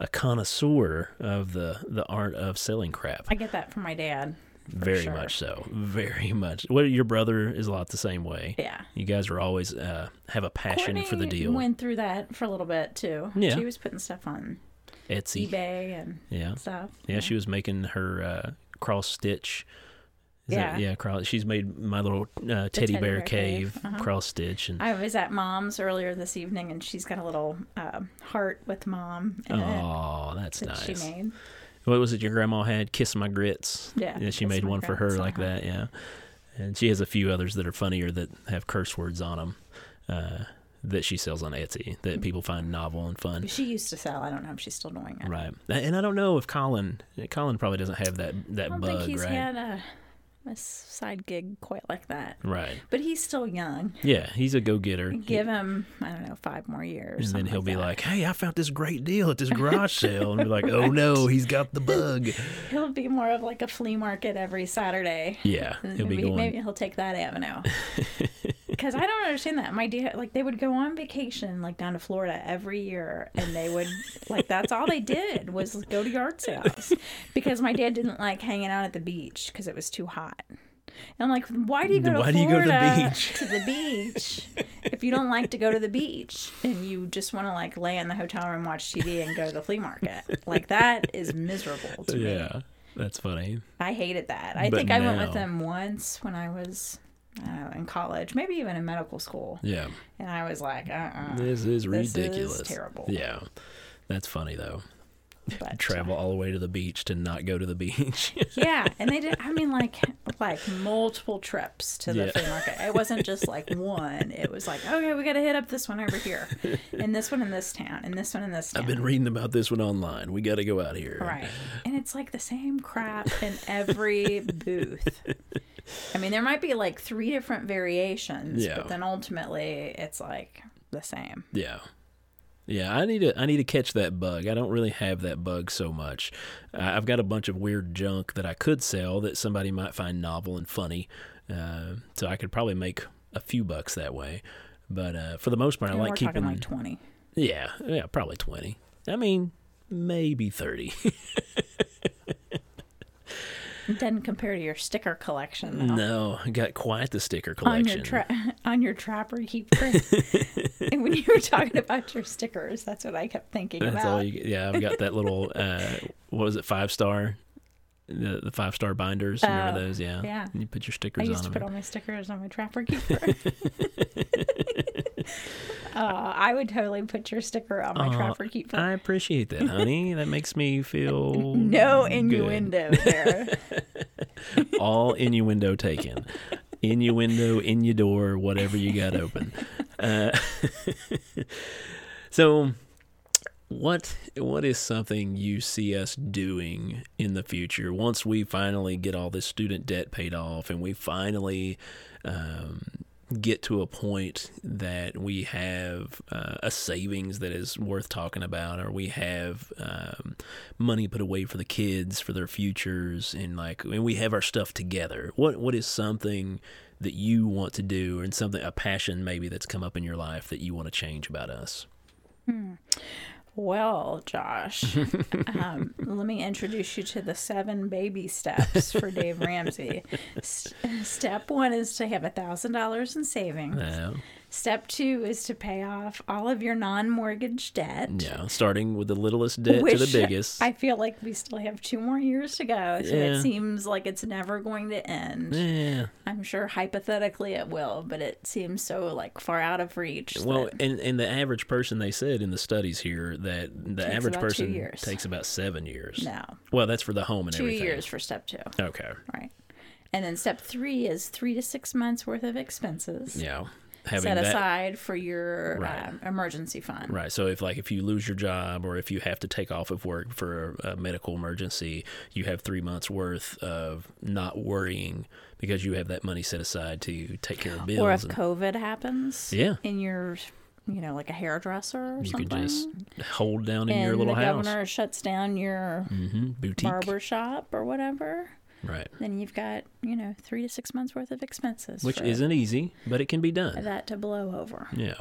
a 0.00 0.08
connoisseur 0.08 1.10
of 1.20 1.52
the 1.52 1.78
the 1.88 2.04
art 2.06 2.34
of 2.34 2.58
selling 2.58 2.90
crap. 2.92 3.26
I 3.28 3.34
get 3.36 3.52
that 3.52 3.72
from 3.72 3.82
my 3.84 3.94
dad. 3.94 4.34
Very 4.68 5.02
sure. 5.02 5.12
much 5.12 5.36
so, 5.36 5.66
very 5.70 6.32
much. 6.32 6.66
What 6.68 6.82
your 6.82 7.04
brother 7.04 7.48
is 7.48 7.66
a 7.66 7.72
lot 7.72 7.88
the 7.88 7.96
same 7.96 8.24
way. 8.24 8.54
Yeah. 8.58 8.80
You 8.94 9.04
guys 9.04 9.28
are 9.30 9.40
always 9.40 9.74
uh, 9.74 10.08
have 10.28 10.44
a 10.44 10.50
passion 10.50 10.96
for 11.04 11.16
the 11.16 11.24
Courtney 11.24 11.40
deal. 11.40 11.52
Went 11.52 11.78
through 11.78 11.96
that 11.96 12.34
for 12.34 12.44
a 12.44 12.48
little 12.48 12.66
bit 12.66 12.94
too. 12.94 13.32
Yeah. 13.34 13.54
She 13.54 13.64
was 13.64 13.78
putting 13.78 13.98
stuff 13.98 14.26
on 14.26 14.58
Etsy, 15.10 15.48
eBay 15.48 16.00
and 16.00 16.18
yeah, 16.30 16.54
stuff. 16.54 16.90
yeah. 17.06 17.20
She 17.20 17.34
was 17.34 17.46
making 17.46 17.84
her 17.84 18.22
uh, 18.22 18.50
cross 18.80 19.06
stitch. 19.08 19.66
Is 20.48 20.56
that- 20.56 20.78
Yeah. 20.78 20.88
yeah. 20.90 20.94
Cross. 20.94 21.26
She's 21.26 21.44
made 21.44 21.78
my 21.78 22.00
little 22.00 22.26
uh, 22.42 22.68
teddy, 22.68 22.70
teddy 22.70 22.92
bear, 22.94 23.00
bear 23.00 23.20
cave, 23.20 23.74
cave, 23.74 23.84
uh-huh. 23.84 24.02
cross 24.02 24.26
stitch, 24.26 24.68
and 24.68 24.82
I 24.82 24.94
was 24.94 25.14
at 25.14 25.32
mom's 25.32 25.78
earlier 25.80 26.14
this 26.14 26.36
evening, 26.36 26.70
and 26.70 26.82
she's 26.82 27.04
got 27.04 27.18
a 27.18 27.24
little 27.24 27.56
um, 27.76 28.10
heart 28.22 28.60
with 28.66 28.86
mom 28.86 29.42
oh, 29.50 30.34
that's 30.36 30.60
that 30.60 30.68
nice. 30.68 30.84
she 30.84 30.94
made. 31.12 31.32
What 31.84 31.98
was 31.98 32.12
it 32.12 32.22
your 32.22 32.32
grandma 32.32 32.62
had? 32.62 32.92
Kiss 32.92 33.14
my 33.14 33.28
grits. 33.28 33.92
Yeah, 33.96 34.30
she 34.30 34.46
made 34.46 34.64
one 34.64 34.80
for 34.80 34.96
her 34.96 35.10
like 35.12 35.38
uh-huh. 35.38 35.48
that. 35.48 35.64
Yeah, 35.64 35.86
and 36.56 36.76
she 36.76 36.88
has 36.88 37.00
a 37.00 37.06
few 37.06 37.30
others 37.30 37.54
that 37.54 37.66
are 37.66 37.72
funnier 37.72 38.10
that 38.10 38.30
have 38.48 38.66
curse 38.66 38.96
words 38.96 39.20
on 39.20 39.38
them. 39.38 39.56
Uh, 40.08 40.44
that 40.84 41.04
she 41.04 41.16
sells 41.16 41.44
on 41.44 41.52
Etsy 41.52 41.96
that 42.02 42.20
people 42.20 42.42
find 42.42 42.72
novel 42.72 43.06
and 43.06 43.16
fun. 43.18 43.46
She 43.46 43.64
used 43.64 43.88
to 43.90 43.96
sell. 43.96 44.20
I 44.20 44.30
don't 44.30 44.44
know 44.44 44.52
if 44.52 44.60
she's 44.60 44.74
still 44.74 44.90
doing 44.90 45.16
it. 45.20 45.28
Right, 45.28 45.54
and 45.68 45.96
I 45.96 46.00
don't 46.00 46.16
know 46.16 46.38
if 46.38 46.46
Colin, 46.46 47.00
Colin 47.30 47.56
probably 47.58 47.78
doesn't 47.78 47.98
have 47.98 48.16
that 48.16 48.34
that 48.56 48.66
I 48.66 48.68
don't 48.68 48.80
bug, 48.80 48.98
think 48.98 49.10
he's 49.10 49.20
right? 49.20 49.30
had 49.30 49.56
a, 49.56 49.82
a 50.46 50.56
side 50.56 51.26
gig 51.26 51.60
quite 51.60 51.82
like 51.88 52.06
that. 52.08 52.36
Right. 52.42 52.80
But 52.90 53.00
he's 53.00 53.22
still 53.22 53.46
young. 53.46 53.92
Yeah, 54.02 54.30
he's 54.32 54.54
a 54.54 54.60
go 54.60 54.78
getter. 54.78 55.10
Give 55.10 55.46
him, 55.46 55.86
I 56.00 56.10
don't 56.10 56.28
know, 56.28 56.36
five 56.42 56.68
more 56.68 56.84
years. 56.84 57.26
And 57.32 57.40
then 57.40 57.46
he'll 57.46 57.62
be 57.62 57.74
that. 57.74 57.80
like, 57.80 58.00
"Hey, 58.00 58.26
I 58.26 58.32
found 58.32 58.54
this 58.54 58.70
great 58.70 59.04
deal 59.04 59.30
at 59.30 59.38
this 59.38 59.50
garage 59.58 59.92
sale," 59.92 60.32
and 60.32 60.42
be 60.42 60.48
like, 60.48 60.64
"Oh 60.64 60.86
no, 60.86 61.26
he's 61.26 61.46
got 61.46 61.72
the 61.72 61.80
bug." 61.80 62.26
he'll 62.70 62.92
be 62.92 63.08
more 63.08 63.30
of 63.30 63.42
like 63.42 63.62
a 63.62 63.68
flea 63.68 63.96
market 63.96 64.36
every 64.36 64.66
Saturday. 64.66 65.38
Yeah, 65.42 65.76
he'll 65.96 66.06
be 66.06 66.22
going. 66.22 66.36
maybe 66.36 66.58
he'll 66.58 66.72
take 66.72 66.96
that 66.96 67.14
avenue. 67.16 67.62
Because 68.82 68.96
I 68.96 69.06
don't 69.06 69.24
understand 69.26 69.58
that. 69.58 69.72
My 69.74 69.86
dad, 69.86 70.16
like, 70.16 70.32
they 70.32 70.42
would 70.42 70.58
go 70.58 70.72
on 70.72 70.96
vacation, 70.96 71.62
like, 71.62 71.76
down 71.76 71.92
to 71.92 72.00
Florida 72.00 72.42
every 72.44 72.80
year, 72.80 73.30
and 73.36 73.54
they 73.54 73.68
would, 73.68 73.86
like, 74.28 74.48
that's 74.48 74.72
all 74.72 74.88
they 74.88 74.98
did 74.98 75.50
was 75.50 75.76
go 75.88 76.02
to 76.02 76.10
yard 76.10 76.40
sales. 76.40 76.92
Because 77.32 77.60
my 77.60 77.72
dad 77.72 77.94
didn't 77.94 78.18
like 78.18 78.42
hanging 78.42 78.66
out 78.66 78.84
at 78.84 78.92
the 78.92 78.98
beach 78.98 79.50
because 79.52 79.68
it 79.68 79.76
was 79.76 79.88
too 79.88 80.06
hot. 80.06 80.42
And 80.48 80.56
I'm 81.20 81.28
like, 81.28 81.46
why 81.46 81.86
do 81.86 81.94
you 81.94 82.00
go 82.00 82.12
to 82.12 82.18
Why 82.18 82.32
do 82.32 82.38
you 82.38 82.48
go 82.48 82.60
to 82.60 82.66
the 82.66 83.08
beach? 83.08 83.34
to 83.38 83.44
the 83.44 83.60
beach 83.64 84.48
if 84.82 85.04
you 85.04 85.12
don't 85.12 85.30
like 85.30 85.50
to 85.50 85.58
go 85.58 85.70
to 85.70 85.78
the 85.78 85.88
beach 85.88 86.50
and 86.64 86.84
you 86.84 87.06
just 87.06 87.32
want 87.32 87.46
to 87.46 87.52
like 87.52 87.76
lay 87.76 87.98
in 87.98 88.08
the 88.08 88.16
hotel 88.16 88.50
room, 88.50 88.64
watch 88.64 88.92
TV, 88.92 89.24
and 89.24 89.36
go 89.36 89.46
to 89.46 89.52
the 89.52 89.62
flea 89.62 89.78
market? 89.78 90.24
Like 90.44 90.66
that 90.68 91.06
is 91.14 91.32
miserable 91.32 92.02
to 92.04 92.16
me. 92.16 92.34
Yeah, 92.34 92.62
that's 92.96 93.20
funny. 93.20 93.60
I 93.78 93.92
hated 93.92 94.26
that. 94.26 94.56
I 94.56 94.70
But 94.70 94.76
think 94.78 94.90
I 94.90 94.98
went 94.98 95.18
with 95.20 95.34
them 95.34 95.60
once 95.60 96.18
when 96.22 96.34
I 96.34 96.50
was 96.50 96.98
I 97.44 97.72
in 97.74 97.86
college, 97.86 98.34
maybe 98.34 98.54
even 98.56 98.76
in 98.76 98.84
medical 98.84 99.18
school, 99.18 99.58
Yeah, 99.62 99.88
and 100.18 100.28
I 100.30 100.48
was 100.48 100.60
like, 100.60 100.88
uh, 100.90 100.92
uh 100.92 101.36
this 101.36 101.64
is 101.64 101.64
This 101.64 101.74
is 101.74 101.86
ridiculous. 102.16 102.62
terrible. 102.68 103.06
Yeah, 103.08 103.40
that's 104.08 104.26
funny 104.26 104.54
though. 104.56 104.82
but 105.58 105.76
Travel 105.78 106.14
all 106.14 106.28
the 106.30 106.36
way 106.36 106.52
to 106.52 106.58
the 106.58 106.68
beach 106.68 107.04
to 107.06 107.14
not 107.14 107.44
go 107.46 107.56
to 107.58 107.64
the 107.66 107.74
beach. 107.86 108.34
yeah, 108.54 108.86
and 108.98 109.08
they 109.10 109.18
did. 109.20 109.36
I 109.40 109.52
mean, 109.52 109.70
like 109.80 109.96
like 110.38 110.60
multiple 110.68 111.38
trips 111.38 111.96
to 111.98 112.12
the 112.12 112.26
Yeah. 112.26 112.30
flea 112.32 112.46
market. 112.48 112.74
It 112.80 112.94
wasn't 112.94 113.24
just 113.24 113.48
like 113.48 113.70
one. 113.74 114.30
It 114.30 114.50
was 114.50 114.66
like, 114.66 114.84
okay, 114.86 115.14
we 115.14 115.24
got 115.24 115.32
to 115.34 115.40
hit 115.40 115.56
up 115.56 115.68
this 115.68 115.88
one 115.88 116.00
over 116.00 116.16
here, 116.16 116.48
and 116.92 117.14
this 117.14 117.30
one 117.30 117.40
in 117.42 117.50
this 117.50 117.72
town, 117.72 118.00
and 118.04 118.12
this 118.14 118.34
one 118.34 118.42
in 118.42 118.52
this 118.52 118.72
town. 118.72 118.82
I've 118.82 118.88
been 118.88 119.02
reading 119.02 119.26
about 119.26 119.52
this 119.52 119.70
one 119.70 119.80
online. 119.80 120.32
We 120.32 120.42
got 120.42 120.56
to 120.56 120.64
go 120.64 120.80
out 120.80 120.96
here. 120.96 121.18
Right. 121.20 121.48
And 121.86 121.96
it's 121.96 122.14
like 122.14 122.30
the 122.32 122.38
same 122.38 122.78
crap 122.80 123.28
in 123.42 123.54
every 123.66 124.40
booth. 124.40 125.22
I 126.14 126.18
mean, 126.18 126.30
there 126.30 126.42
might 126.42 126.60
be 126.60 126.74
like 126.74 127.00
three 127.00 127.30
different 127.30 127.64
variations, 127.66 128.64
Yeah. 128.64 128.76
but 128.76 128.88
then 128.88 129.02
ultimately 129.02 129.94
it's 129.98 130.20
like 130.20 130.62
the 130.90 131.02
same. 131.02 131.44
Yeah. 131.52 131.78
Yeah, 132.66 132.96
I 132.96 133.04
need 133.06 133.18
to 133.20 133.38
I 133.38 133.46
need 133.46 133.56
to 133.56 133.64
catch 133.64 133.92
that 133.94 134.20
bug. 134.20 134.46
I 134.46 134.54
don't 134.54 134.70
really 134.70 134.90
have 134.90 135.20
that 135.22 135.42
bug 135.42 135.70
so 135.70 135.92
much. 135.92 136.30
I've 136.72 137.06
got 137.06 137.18
a 137.18 137.24
bunch 137.24 137.48
of 137.48 137.56
weird 137.56 137.92
junk 137.94 138.34
that 138.34 138.46
I 138.46 138.54
could 138.54 138.82
sell 138.84 139.20
that 139.22 139.36
somebody 139.36 139.72
might 139.72 139.94
find 139.94 140.22
novel 140.22 140.56
and 140.56 140.68
funny. 140.68 141.08
Uh, 141.52 141.96
so 142.16 142.28
I 142.28 142.36
could 142.36 142.52
probably 142.52 142.74
make 142.74 143.04
a 143.34 143.40
few 143.40 143.64
bucks 143.64 143.96
that 143.96 144.14
way. 144.14 144.42
But 144.88 145.16
uh, 145.16 145.36
for 145.38 145.50
the 145.50 145.56
most 145.56 145.80
part, 145.80 145.90
I 145.90 145.94
like 145.94 146.14
keeping. 146.14 146.44
like 146.44 146.60
20. 146.60 146.98
yeah, 147.34 147.70
yeah, 147.84 148.06
probably 148.06 148.36
twenty. 148.36 148.78
I 149.08 149.16
mean, 149.16 149.50
maybe 149.90 150.48
thirty. 150.48 150.92
Doesn't 153.98 154.22
compare 154.22 154.54
to 154.54 154.60
your 154.62 154.74
sticker 154.74 155.14
collection 155.14 155.86
though. 155.88 155.94
no, 155.94 156.38
I 156.44 156.50
got 156.50 156.74
quite 156.74 157.10
the 157.10 157.20
sticker 157.20 157.50
On 157.52 157.54
collection. 157.56 157.96
your 157.98 158.04
tra- 158.04 158.54
on 158.64 158.82
your 158.82 158.94
trapper 158.94 159.38
keeper, 159.46 159.84
and 160.92 161.02
when 161.02 161.12
you 161.14 161.24
were 161.28 161.40
talking 161.40 161.76
about 161.76 162.14
your 162.14 162.24
stickers, 162.24 162.84
that's 162.84 163.04
what 163.04 163.14
I 163.14 163.26
kept 163.28 163.52
thinking 163.52 163.80
That's 163.80 163.94
about. 163.96 164.06
all 164.06 164.22
you. 164.22 164.42
Yeah, 164.44 164.70
I've 164.70 164.80
got 164.80 164.98
that 164.98 165.14
little. 165.14 165.52
Uh, 165.62 165.96
what 166.30 166.44
was 166.44 166.56
it? 166.56 166.64
Five 166.64 166.90
star. 166.92 167.36
The, 168.08 168.40
the 168.42 168.50
five 168.50 168.74
star 168.74 168.94
binders. 168.94 169.42
Remember 169.42 169.78
Oh, 169.78 169.82
those? 169.82 170.00
Yeah. 170.00 170.20
yeah. 170.24 170.46
And 170.52 170.60
You 170.62 170.66
put 170.66 170.86
your 170.86 170.92
stickers. 170.92 171.22
I 171.22 171.24
stickers 171.24 171.28
used 171.28 171.38
on 171.38 171.44
to 171.44 171.50
them. 171.50 171.52
put 171.52 171.62
all 171.62 171.74
my 171.74 171.80
stickers 171.80 172.30
on 172.30 172.40
my 172.40 172.48
trapper 172.48 172.82
keeper. 172.84 173.18
Uh, 175.94 176.32
I 176.36 176.54
would 176.54 176.68
totally 176.68 177.02
put 177.02 177.30
your 177.30 177.40
sticker 177.40 177.82
on 177.82 177.96
my 177.96 178.06
Aw, 178.08 178.12
trapper 178.16 178.46
keeper. 178.46 178.76
I 178.76 178.92
appreciate 178.92 179.48
that, 179.50 179.68
honey. 179.68 180.14
that 180.14 180.28
makes 180.28 180.56
me 180.56 180.82
feel 180.82 181.54
no 181.56 182.02
good. 182.02 182.12
innuendo 182.12 182.90
there. 183.04 183.48
All 184.80 185.12
innuendo 185.14 185.74
taken. 185.76 186.26
Innuendo 186.82 187.60
in 187.60 187.84
your 187.84 187.94
door, 187.94 188.36
whatever 188.38 188.76
you 188.76 188.92
got 188.92 189.14
open. 189.14 189.52
Uh, 189.98 190.36
so 192.30 192.72
what 193.68 194.16
what 194.36 194.64
is 194.64 194.76
something 194.78 195.34
you 195.36 195.60
see 195.60 195.96
us 195.96 196.14
doing 196.14 197.02
in 197.18 197.32
the 197.34 197.42
future 197.42 197.90
once 197.92 198.26
we 198.26 198.44
finally 198.44 198.98
get 198.98 199.14
all 199.14 199.30
this 199.30 199.46
student 199.46 199.86
debt 199.86 200.10
paid 200.10 200.34
off 200.34 200.68
and 200.68 200.80
we 200.80 200.92
finally 200.92 201.78
um, 202.24 202.82
get 203.40 203.62
to 203.62 203.80
a 203.82 203.86
point 203.86 204.50
that 204.62 205.16
we 205.16 205.44
have 205.44 206.20
uh, 206.30 206.56
a 206.62 206.70
savings 206.70 207.38
that 207.38 207.52
is 207.52 207.78
worth 207.78 208.08
talking 208.08 208.42
about 208.42 208.80
or 208.80 208.90
we 208.90 209.08
have 209.08 209.72
um, 209.78 210.36
money 210.78 211.08
put 211.08 211.20
away 211.20 211.44
for 211.44 211.56
the 211.56 211.64
kids 211.64 212.20
for 212.20 212.32
their 212.32 212.46
futures 212.46 213.34
and 213.34 213.56
like 213.56 213.84
and 213.84 214.04
we 214.04 214.16
have 214.16 214.32
our 214.32 214.42
stuff 214.42 214.72
together. 214.74 215.32
What 215.36 215.56
what 215.56 215.74
is 215.74 215.86
something 215.86 216.60
that 217.00 217.14
you 217.14 217.46
want 217.46 217.72
to 217.74 217.82
do 217.82 218.20
and 218.20 218.32
something 218.32 218.62
a 218.62 218.72
passion 218.72 219.24
maybe 219.24 219.48
that's 219.48 219.66
come 219.66 219.82
up 219.82 219.96
in 219.96 220.04
your 220.04 220.16
life 220.16 220.48
that 220.48 220.60
you 220.60 220.74
want 220.74 220.86
to 220.86 220.92
change 220.92 221.28
about 221.28 221.50
us 221.50 221.86
Well, 223.54 224.22
Josh, 224.24 224.96
um, 224.96 225.94
let 225.98 226.26
me 226.26 226.42
introduce 226.42 226.96
you 226.96 227.02
to 227.02 227.20
the 227.20 227.34
seven 227.34 227.88
baby 227.88 228.26
steps 228.26 228.92
for 228.92 229.10
Dave 229.10 229.40
Ramsey. 229.40 230.02
S- 230.38 230.72
step 231.02 231.50
one 231.50 231.74
is 231.74 231.94
to 231.96 232.06
have 232.06 232.24
a 232.24 232.30
thousand 232.30 232.72
dollars 232.72 233.14
in 233.14 233.24
savings. 233.24 233.76
Step 234.54 234.86
two 234.86 235.24
is 235.24 235.44
to 235.44 235.54
pay 235.54 235.82
off 235.82 236.20
all 236.28 236.46
of 236.46 236.62
your 236.62 236.74
non-mortgage 236.74 237.72
debt. 237.72 238.10
yeah 238.18 238.46
starting 238.48 238.96
with 238.98 239.08
the 239.08 239.14
littlest 239.14 239.62
debt 239.62 239.82
to 239.82 239.96
the 239.96 240.10
biggest 240.12 240.60
I 240.60 240.72
feel 240.72 240.98
like 240.98 241.16
we 241.22 241.32
still 241.32 241.56
have 241.58 241.80
two 241.80 241.98
more 241.98 242.18
years 242.18 242.56
to 242.56 242.64
go, 242.66 243.00
so 243.02 243.08
Yeah. 243.08 243.24
it 243.32 243.40
seems 243.40 243.86
like 243.86 244.06
it's 244.06 244.22
never 244.24 244.60
going 244.60 244.90
to 244.90 245.04
end. 245.10 245.54
yeah 245.54 246.06
I'm 246.26 246.42
sure 246.42 246.66
hypothetically 246.66 247.54
it 247.54 247.68
will, 247.68 248.04
but 248.06 248.20
it 248.20 248.46
seems 248.46 248.82
so 248.82 249.14
like 249.14 249.40
far 249.40 249.58
out 249.58 249.80
of 249.80 249.96
reach. 249.96 250.36
Well, 250.44 250.64
that- 250.66 250.82
and, 250.82 251.00
and 251.00 251.18
the 251.18 251.26
average 251.28 251.66
person, 251.66 251.98
they 251.98 252.10
said 252.10 252.42
in 252.42 252.50
the 252.50 252.58
studies 252.58 253.00
here 253.00 253.38
that 253.38 253.70
the 253.96 254.02
Takes 254.02 254.14
average 254.16 254.34
two 254.34 254.40
person 254.40 254.74
years. 254.74 255.00
takes 255.00 255.24
about 255.24 255.46
seven 255.46 255.86
years. 255.86 256.22
no, 256.26 256.42
Well, 256.70 256.86
that's 256.86 257.02
for 257.02 257.14
the 257.14 257.24
home 257.24 257.46
and 257.48 257.56
two 257.56 257.62
everything. 257.64 257.86
years 257.86 258.04
for 258.04 258.18
step 258.18 258.46
two, 258.46 258.58
Okay. 258.78 259.12
right? 259.32 259.50
And 260.12 260.22
then 260.22 260.36
step 260.36 260.60
three 260.60 261.06
is 261.06 261.30
three 261.30 261.54
to 261.54 261.62
six 261.62 261.94
months 261.94 262.26
worth 262.26 262.42
of 262.42 262.54
expenses 262.54 263.34
Yeah. 263.42 263.64
Having 264.06 264.22
set 264.22 264.34
that. 264.34 264.44
aside 264.46 264.98
for 264.98 265.14
your 265.14 265.78
Right. 265.78 266.08
um, 266.08 266.20
emergency 266.24 266.80
fund. 266.80 267.12
Right. 267.12 267.30
So 267.30 267.46
if 267.46 267.62
like 267.62 267.78
if 267.78 267.90
you 267.92 268.02
lose 268.02 268.26
your 268.26 268.36
job 268.36 268.84
or 268.84 268.96
if 268.96 269.10
you 269.10 269.20
have 269.20 269.38
to 269.40 269.48
take 269.48 269.70
off 269.70 269.90
of 269.90 270.04
work 270.04 270.32
for 270.32 270.76
a, 270.82 270.92
a 270.92 270.96
medical 270.96 271.34
emergency, 271.36 272.04
you 272.32 272.44
have 272.44 272.62
three 272.62 272.80
months 272.80 273.08
worth 273.08 273.56
of 273.62 274.08
not 274.20 274.58
worrying 274.58 275.26
because 275.58 275.84
you 275.84 275.92
have 275.94 276.08
that 276.08 276.24
money 276.24 276.42
set 276.42 276.60
aside 276.60 277.00
to 277.02 277.36
take 277.42 277.58
care 277.60 277.74
of 277.76 277.86
bills. 277.86 278.00
Or 278.00 278.10
if 278.12 278.24
and 278.24 278.32
COVID 278.32 278.74
happens, 278.74 279.52
Yeah. 279.52 279.76
in 279.84 280.00
your, 280.00 280.36
you 280.88 281.00
know, 281.00 281.14
like 281.14 281.30
a 281.30 281.32
hairdresser 281.32 282.16
or 282.16 282.18
you 282.24 282.30
something, 282.30 282.48
could 282.48 282.62
just 282.62 282.88
hold 283.30 283.64
down 283.66 283.88
in 283.88 283.94
and 283.94 284.04
your 284.04 284.16
little 284.16 284.34
the 284.34 284.40
house. 284.44 284.64
governor 284.66 284.84
shuts 284.84 285.22
down 285.22 285.56
your 285.56 286.06
hmm 286.08 286.50
Boutique. 286.60 286.90
barber 286.90 287.20
shop 287.20 287.68
or 287.72 287.84
whatever, 287.84 288.50
Right. 288.84 289.08
then 289.20 289.38
you've 289.38 289.54
got 289.54 289.84
you 290.02 290.16
know 290.16 290.34
three 290.42 290.62
to 290.62 290.68
six 290.68 290.92
months 290.94 291.14
worth 291.14 291.30
of 291.30 291.42
expenses, 291.42 292.02
Which 292.02 292.20
isn't 292.20 292.52
easy, 292.52 292.94
but 293.06 293.20
it 293.20 293.26
can 293.26 293.40
be 293.40 293.52
done. 293.52 293.82
that 293.84 294.06
to 294.08 294.16
blow 294.16 294.54
over. 294.60 294.88
Yeah. 294.96 295.14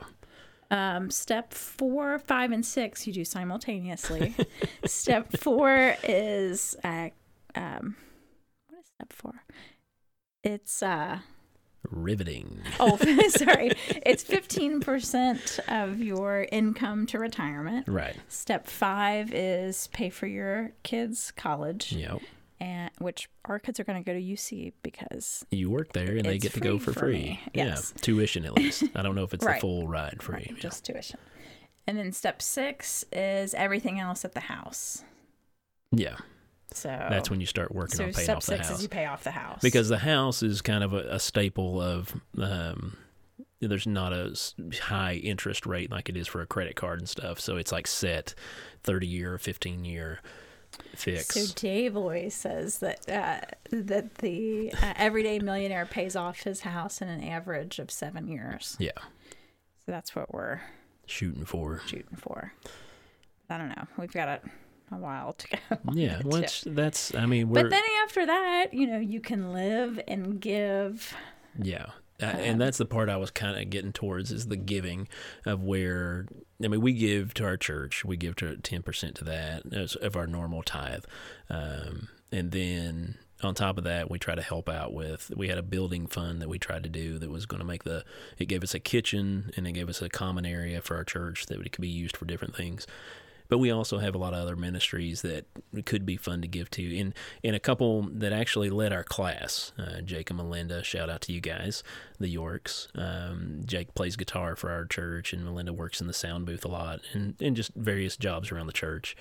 Um, 0.72 1.12
step 1.12 1.54
four, 1.54 2.18
five, 2.18 2.52
and 2.52 2.66
six 2.66 3.06
you 3.06 3.12
do 3.14 3.26
simultaneously. 3.26 4.34
step 4.86 5.36
four 5.38 5.96
is 6.04 6.76
uh, 6.84 7.10
um, 7.56 7.96
what 8.70 8.80
is 8.80 8.86
step 8.96 9.12
four? 9.14 9.44
It's 10.44 10.82
uh 10.82 11.20
Riveting. 11.90 12.62
oh 12.80 12.96
sorry, 13.30 13.72
it's 14.06 14.24
fifteen 14.24 14.80
percent 14.82 15.60
of 15.68 16.00
your 16.00 16.48
income 16.52 17.06
to 17.08 17.18
retirement. 17.20 17.88
Right. 17.88 18.16
Step 18.30 18.68
five 18.68 19.34
is 19.34 19.88
pay 19.88 20.10
for 20.10 20.28
your 20.28 20.72
kids' 20.84 21.32
college, 21.36 21.92
Yep. 21.94 22.22
Which 23.02 23.30
our 23.46 23.60
kids 23.60 23.80
are 23.80 23.84
going 23.84 24.02
to 24.02 24.06
go 24.06 24.14
to 24.18 24.22
UC 24.24 24.74
because 24.84 25.46
You 25.52 25.70
work 25.70 25.94
there 25.94 26.16
and 26.16 26.26
they 26.26 26.38
get 26.38 26.54
to 26.54 26.60
go 26.60 26.78
for 26.80 26.94
for 26.94 27.00
free. 27.02 27.40
yes. 27.54 27.94
Yeah, 27.96 28.02
tuition 28.02 28.46
at 28.46 28.54
least. 28.54 28.84
I 28.96 29.02
don't 29.02 29.16
know 29.16 29.24
if 29.24 29.34
it's 29.34 29.46
Right. 29.46 29.56
the 29.56 29.62
full 29.62 29.88
ride 29.88 30.22
free. 30.22 30.48
Yeah. 30.50 30.60
just 30.60 30.86
tuition. 30.86 31.20
And 31.88 31.98
then 31.98 32.12
step 32.12 32.42
six 32.42 33.04
is 33.12 33.54
everything 33.54 34.00
else 34.00 34.24
at 34.24 34.34
the 34.34 34.40
house. 34.42 35.04
yeah, 35.92 36.18
So 36.74 36.88
that's 36.88 37.30
when 37.30 37.42
you 37.42 37.48
start 37.48 37.74
working 37.74 37.96
so 37.98 38.04
on 38.06 38.14
paying 38.14 38.24
step 38.24 38.38
off 38.38 38.46
the 38.46 38.56
six 38.58 38.68
house. 38.68 38.78
is 38.78 38.84
you 38.84 38.90
pay 38.90 39.06
off 39.08 39.24
the 39.24 39.32
house 39.32 39.60
because 39.62 39.90
the 39.90 39.98
house 39.98 40.42
is 40.44 40.62
kind 40.62 40.84
of 40.84 40.94
a, 40.94 41.16
a 41.16 41.20
staple 41.20 41.82
of 41.82 42.14
um, 42.38 42.98
there's 43.60 43.88
not 43.88 44.14
a 44.14 44.36
high 44.84 45.16
interest 45.16 45.66
rate 45.66 45.92
like 45.92 46.08
it 46.08 46.16
is 46.16 46.28
for 46.28 46.42
a 46.42 46.48
credit 46.48 46.76
card 46.76 47.00
and 47.00 47.10
stuff 47.10 47.40
so 47.40 47.58
it's 47.58 47.72
like 47.72 47.88
set 47.88 48.34
30 48.84 49.06
year 49.08 49.34
or 49.34 49.38
15 49.38 49.84
year 49.86 50.20
fix 50.96 51.28
So 51.34 51.54
Dave 51.56 51.96
always 51.98 52.34
says 52.34 52.80
that 52.80 53.10
uh, 53.10 53.42
that 53.72 54.16
the 54.16 54.74
uh, 54.82 54.94
everyday 54.96 55.40
millionaire 55.40 55.86
pays 55.86 56.16
off 56.16 56.42
his 56.44 56.62
house 56.62 57.02
in 57.02 57.08
an 57.10 57.24
average 57.24 57.80
of 57.80 57.92
seven 57.92 58.28
years. 58.28 58.76
yeah 58.80 58.92
So 58.98 59.92
that's 59.92 60.16
what 60.16 60.34
we're 60.34 60.62
shooting 61.06 61.46
for 61.46 61.82
shooting 61.86 62.18
for. 62.18 62.54
I 63.50 63.58
don't 63.58 63.70
know. 63.70 63.86
We've 63.98 64.12
got 64.14 64.28
a, 64.30 64.40
a 64.96 64.98
while 64.98 65.34
to 65.34 65.48
go. 65.50 65.58
yeah 65.94 66.22
too. 66.22 66.74
that's 66.74 67.14
i 67.16 67.26
mean 67.26 67.50
we're 67.50 67.64
But 67.64 67.72
then 67.72 67.84
after 68.04 68.26
that, 68.26 68.68
you 68.74 68.88
know, 68.88 69.00
you 69.00 69.20
can 69.20 69.52
live 69.54 70.00
and 70.08 70.40
give. 70.40 71.14
Yeah. 71.62 71.88
Uh, 72.22 72.26
and 72.26 72.62
that's 72.62 72.78
the 72.78 72.86
part 72.86 73.10
I 73.10 73.18
was 73.18 73.32
kind 73.32 73.58
of 73.58 73.70
getting 73.70 73.92
towards 73.94 74.32
is 74.32 74.48
the 74.48 74.58
giving 74.58 75.08
of 75.46 75.64
where 75.64 76.28
I 76.64 76.68
mean 76.68 76.82
we 76.82 76.94
give 76.94 77.34
to 77.36 77.46
our 77.46 77.58
church 77.58 78.06
we 78.06 78.18
give 78.18 78.36
to 78.38 78.58
ten 78.58 78.84
percent 78.84 79.16
to 79.16 79.24
that 79.26 79.96
of 80.02 80.16
our 80.16 80.28
normal 80.28 80.64
tithe, 80.64 81.06
um, 81.50 82.10
and 82.32 82.52
then 82.52 83.18
on 83.44 83.56
top 83.56 83.78
of 83.78 83.84
that 83.86 84.10
we 84.12 84.20
try 84.20 84.36
to 84.36 84.42
help 84.42 84.70
out 84.70 84.94
with 84.94 85.32
we 85.36 85.48
had 85.48 85.58
a 85.58 85.64
building 85.64 86.06
fund 86.06 86.42
that 86.42 86.50
we 86.50 86.60
tried 86.60 86.84
to 86.84 86.90
do 86.90 87.18
that 87.18 87.30
was 87.30 87.46
going 87.46 87.60
to 87.60 87.66
make 87.66 87.84
the 87.84 88.04
it 88.38 88.46
gave 88.46 88.64
us 88.64 88.76
a 88.76 88.80
kitchen 88.80 89.52
and 89.58 89.68
it 89.68 89.72
gave 89.72 89.90
us 89.90 90.02
a 90.02 90.10
common 90.10 90.46
area 90.46 90.82
for 90.82 90.96
our 90.96 91.04
church 91.04 91.48
that 91.48 91.60
it 91.60 91.72
could 91.72 91.82
be 91.82 91.88
used 91.88 92.16
for 92.16 92.26
different 92.26 92.56
things, 92.56 92.86
but 93.52 93.58
we 93.58 93.70
also 93.70 93.98
have 93.98 94.16
a 94.16 94.18
lot 94.18 94.34
of 94.34 94.40
other 94.40 94.56
ministries 94.56 95.24
that 95.24 95.46
could 95.86 96.06
be 96.06 96.16
fun 96.16 96.42
to 96.42 96.48
give 96.48 96.72
to. 96.72 96.98
And 96.98 97.14
and 97.44 97.54
a 97.54 97.60
couple 97.60 98.04
that 98.04 98.32
actually 98.32 98.70
led 98.70 98.94
our 98.94 99.04
class 99.04 99.74
uh, 99.78 100.00
jake 100.00 100.30
and 100.30 100.38
melinda 100.38 100.82
shout 100.84 101.10
out 101.10 101.20
to 101.24 101.34
you 101.34 101.42
guys 101.42 101.84
the 102.18 102.30
yorks. 102.30 102.88
Um, 102.96 103.60
jake 103.66 103.94
plays 103.94 104.16
guitar 104.16 104.56
for 104.56 104.72
our 104.72 104.86
church 104.86 105.34
and 105.34 105.44
melinda 105.44 105.74
works 105.74 106.00
in 106.00 106.08
the 106.08 106.14
sound 106.14 106.46
booth 106.46 106.64
a 106.64 106.70
lot 106.70 107.02
and, 107.12 107.36
and 107.42 107.58
just 107.58 107.76
various 107.76 108.16
jobs 108.16 108.54
around 108.54 108.68
the 108.68 108.74
church 108.74 109.18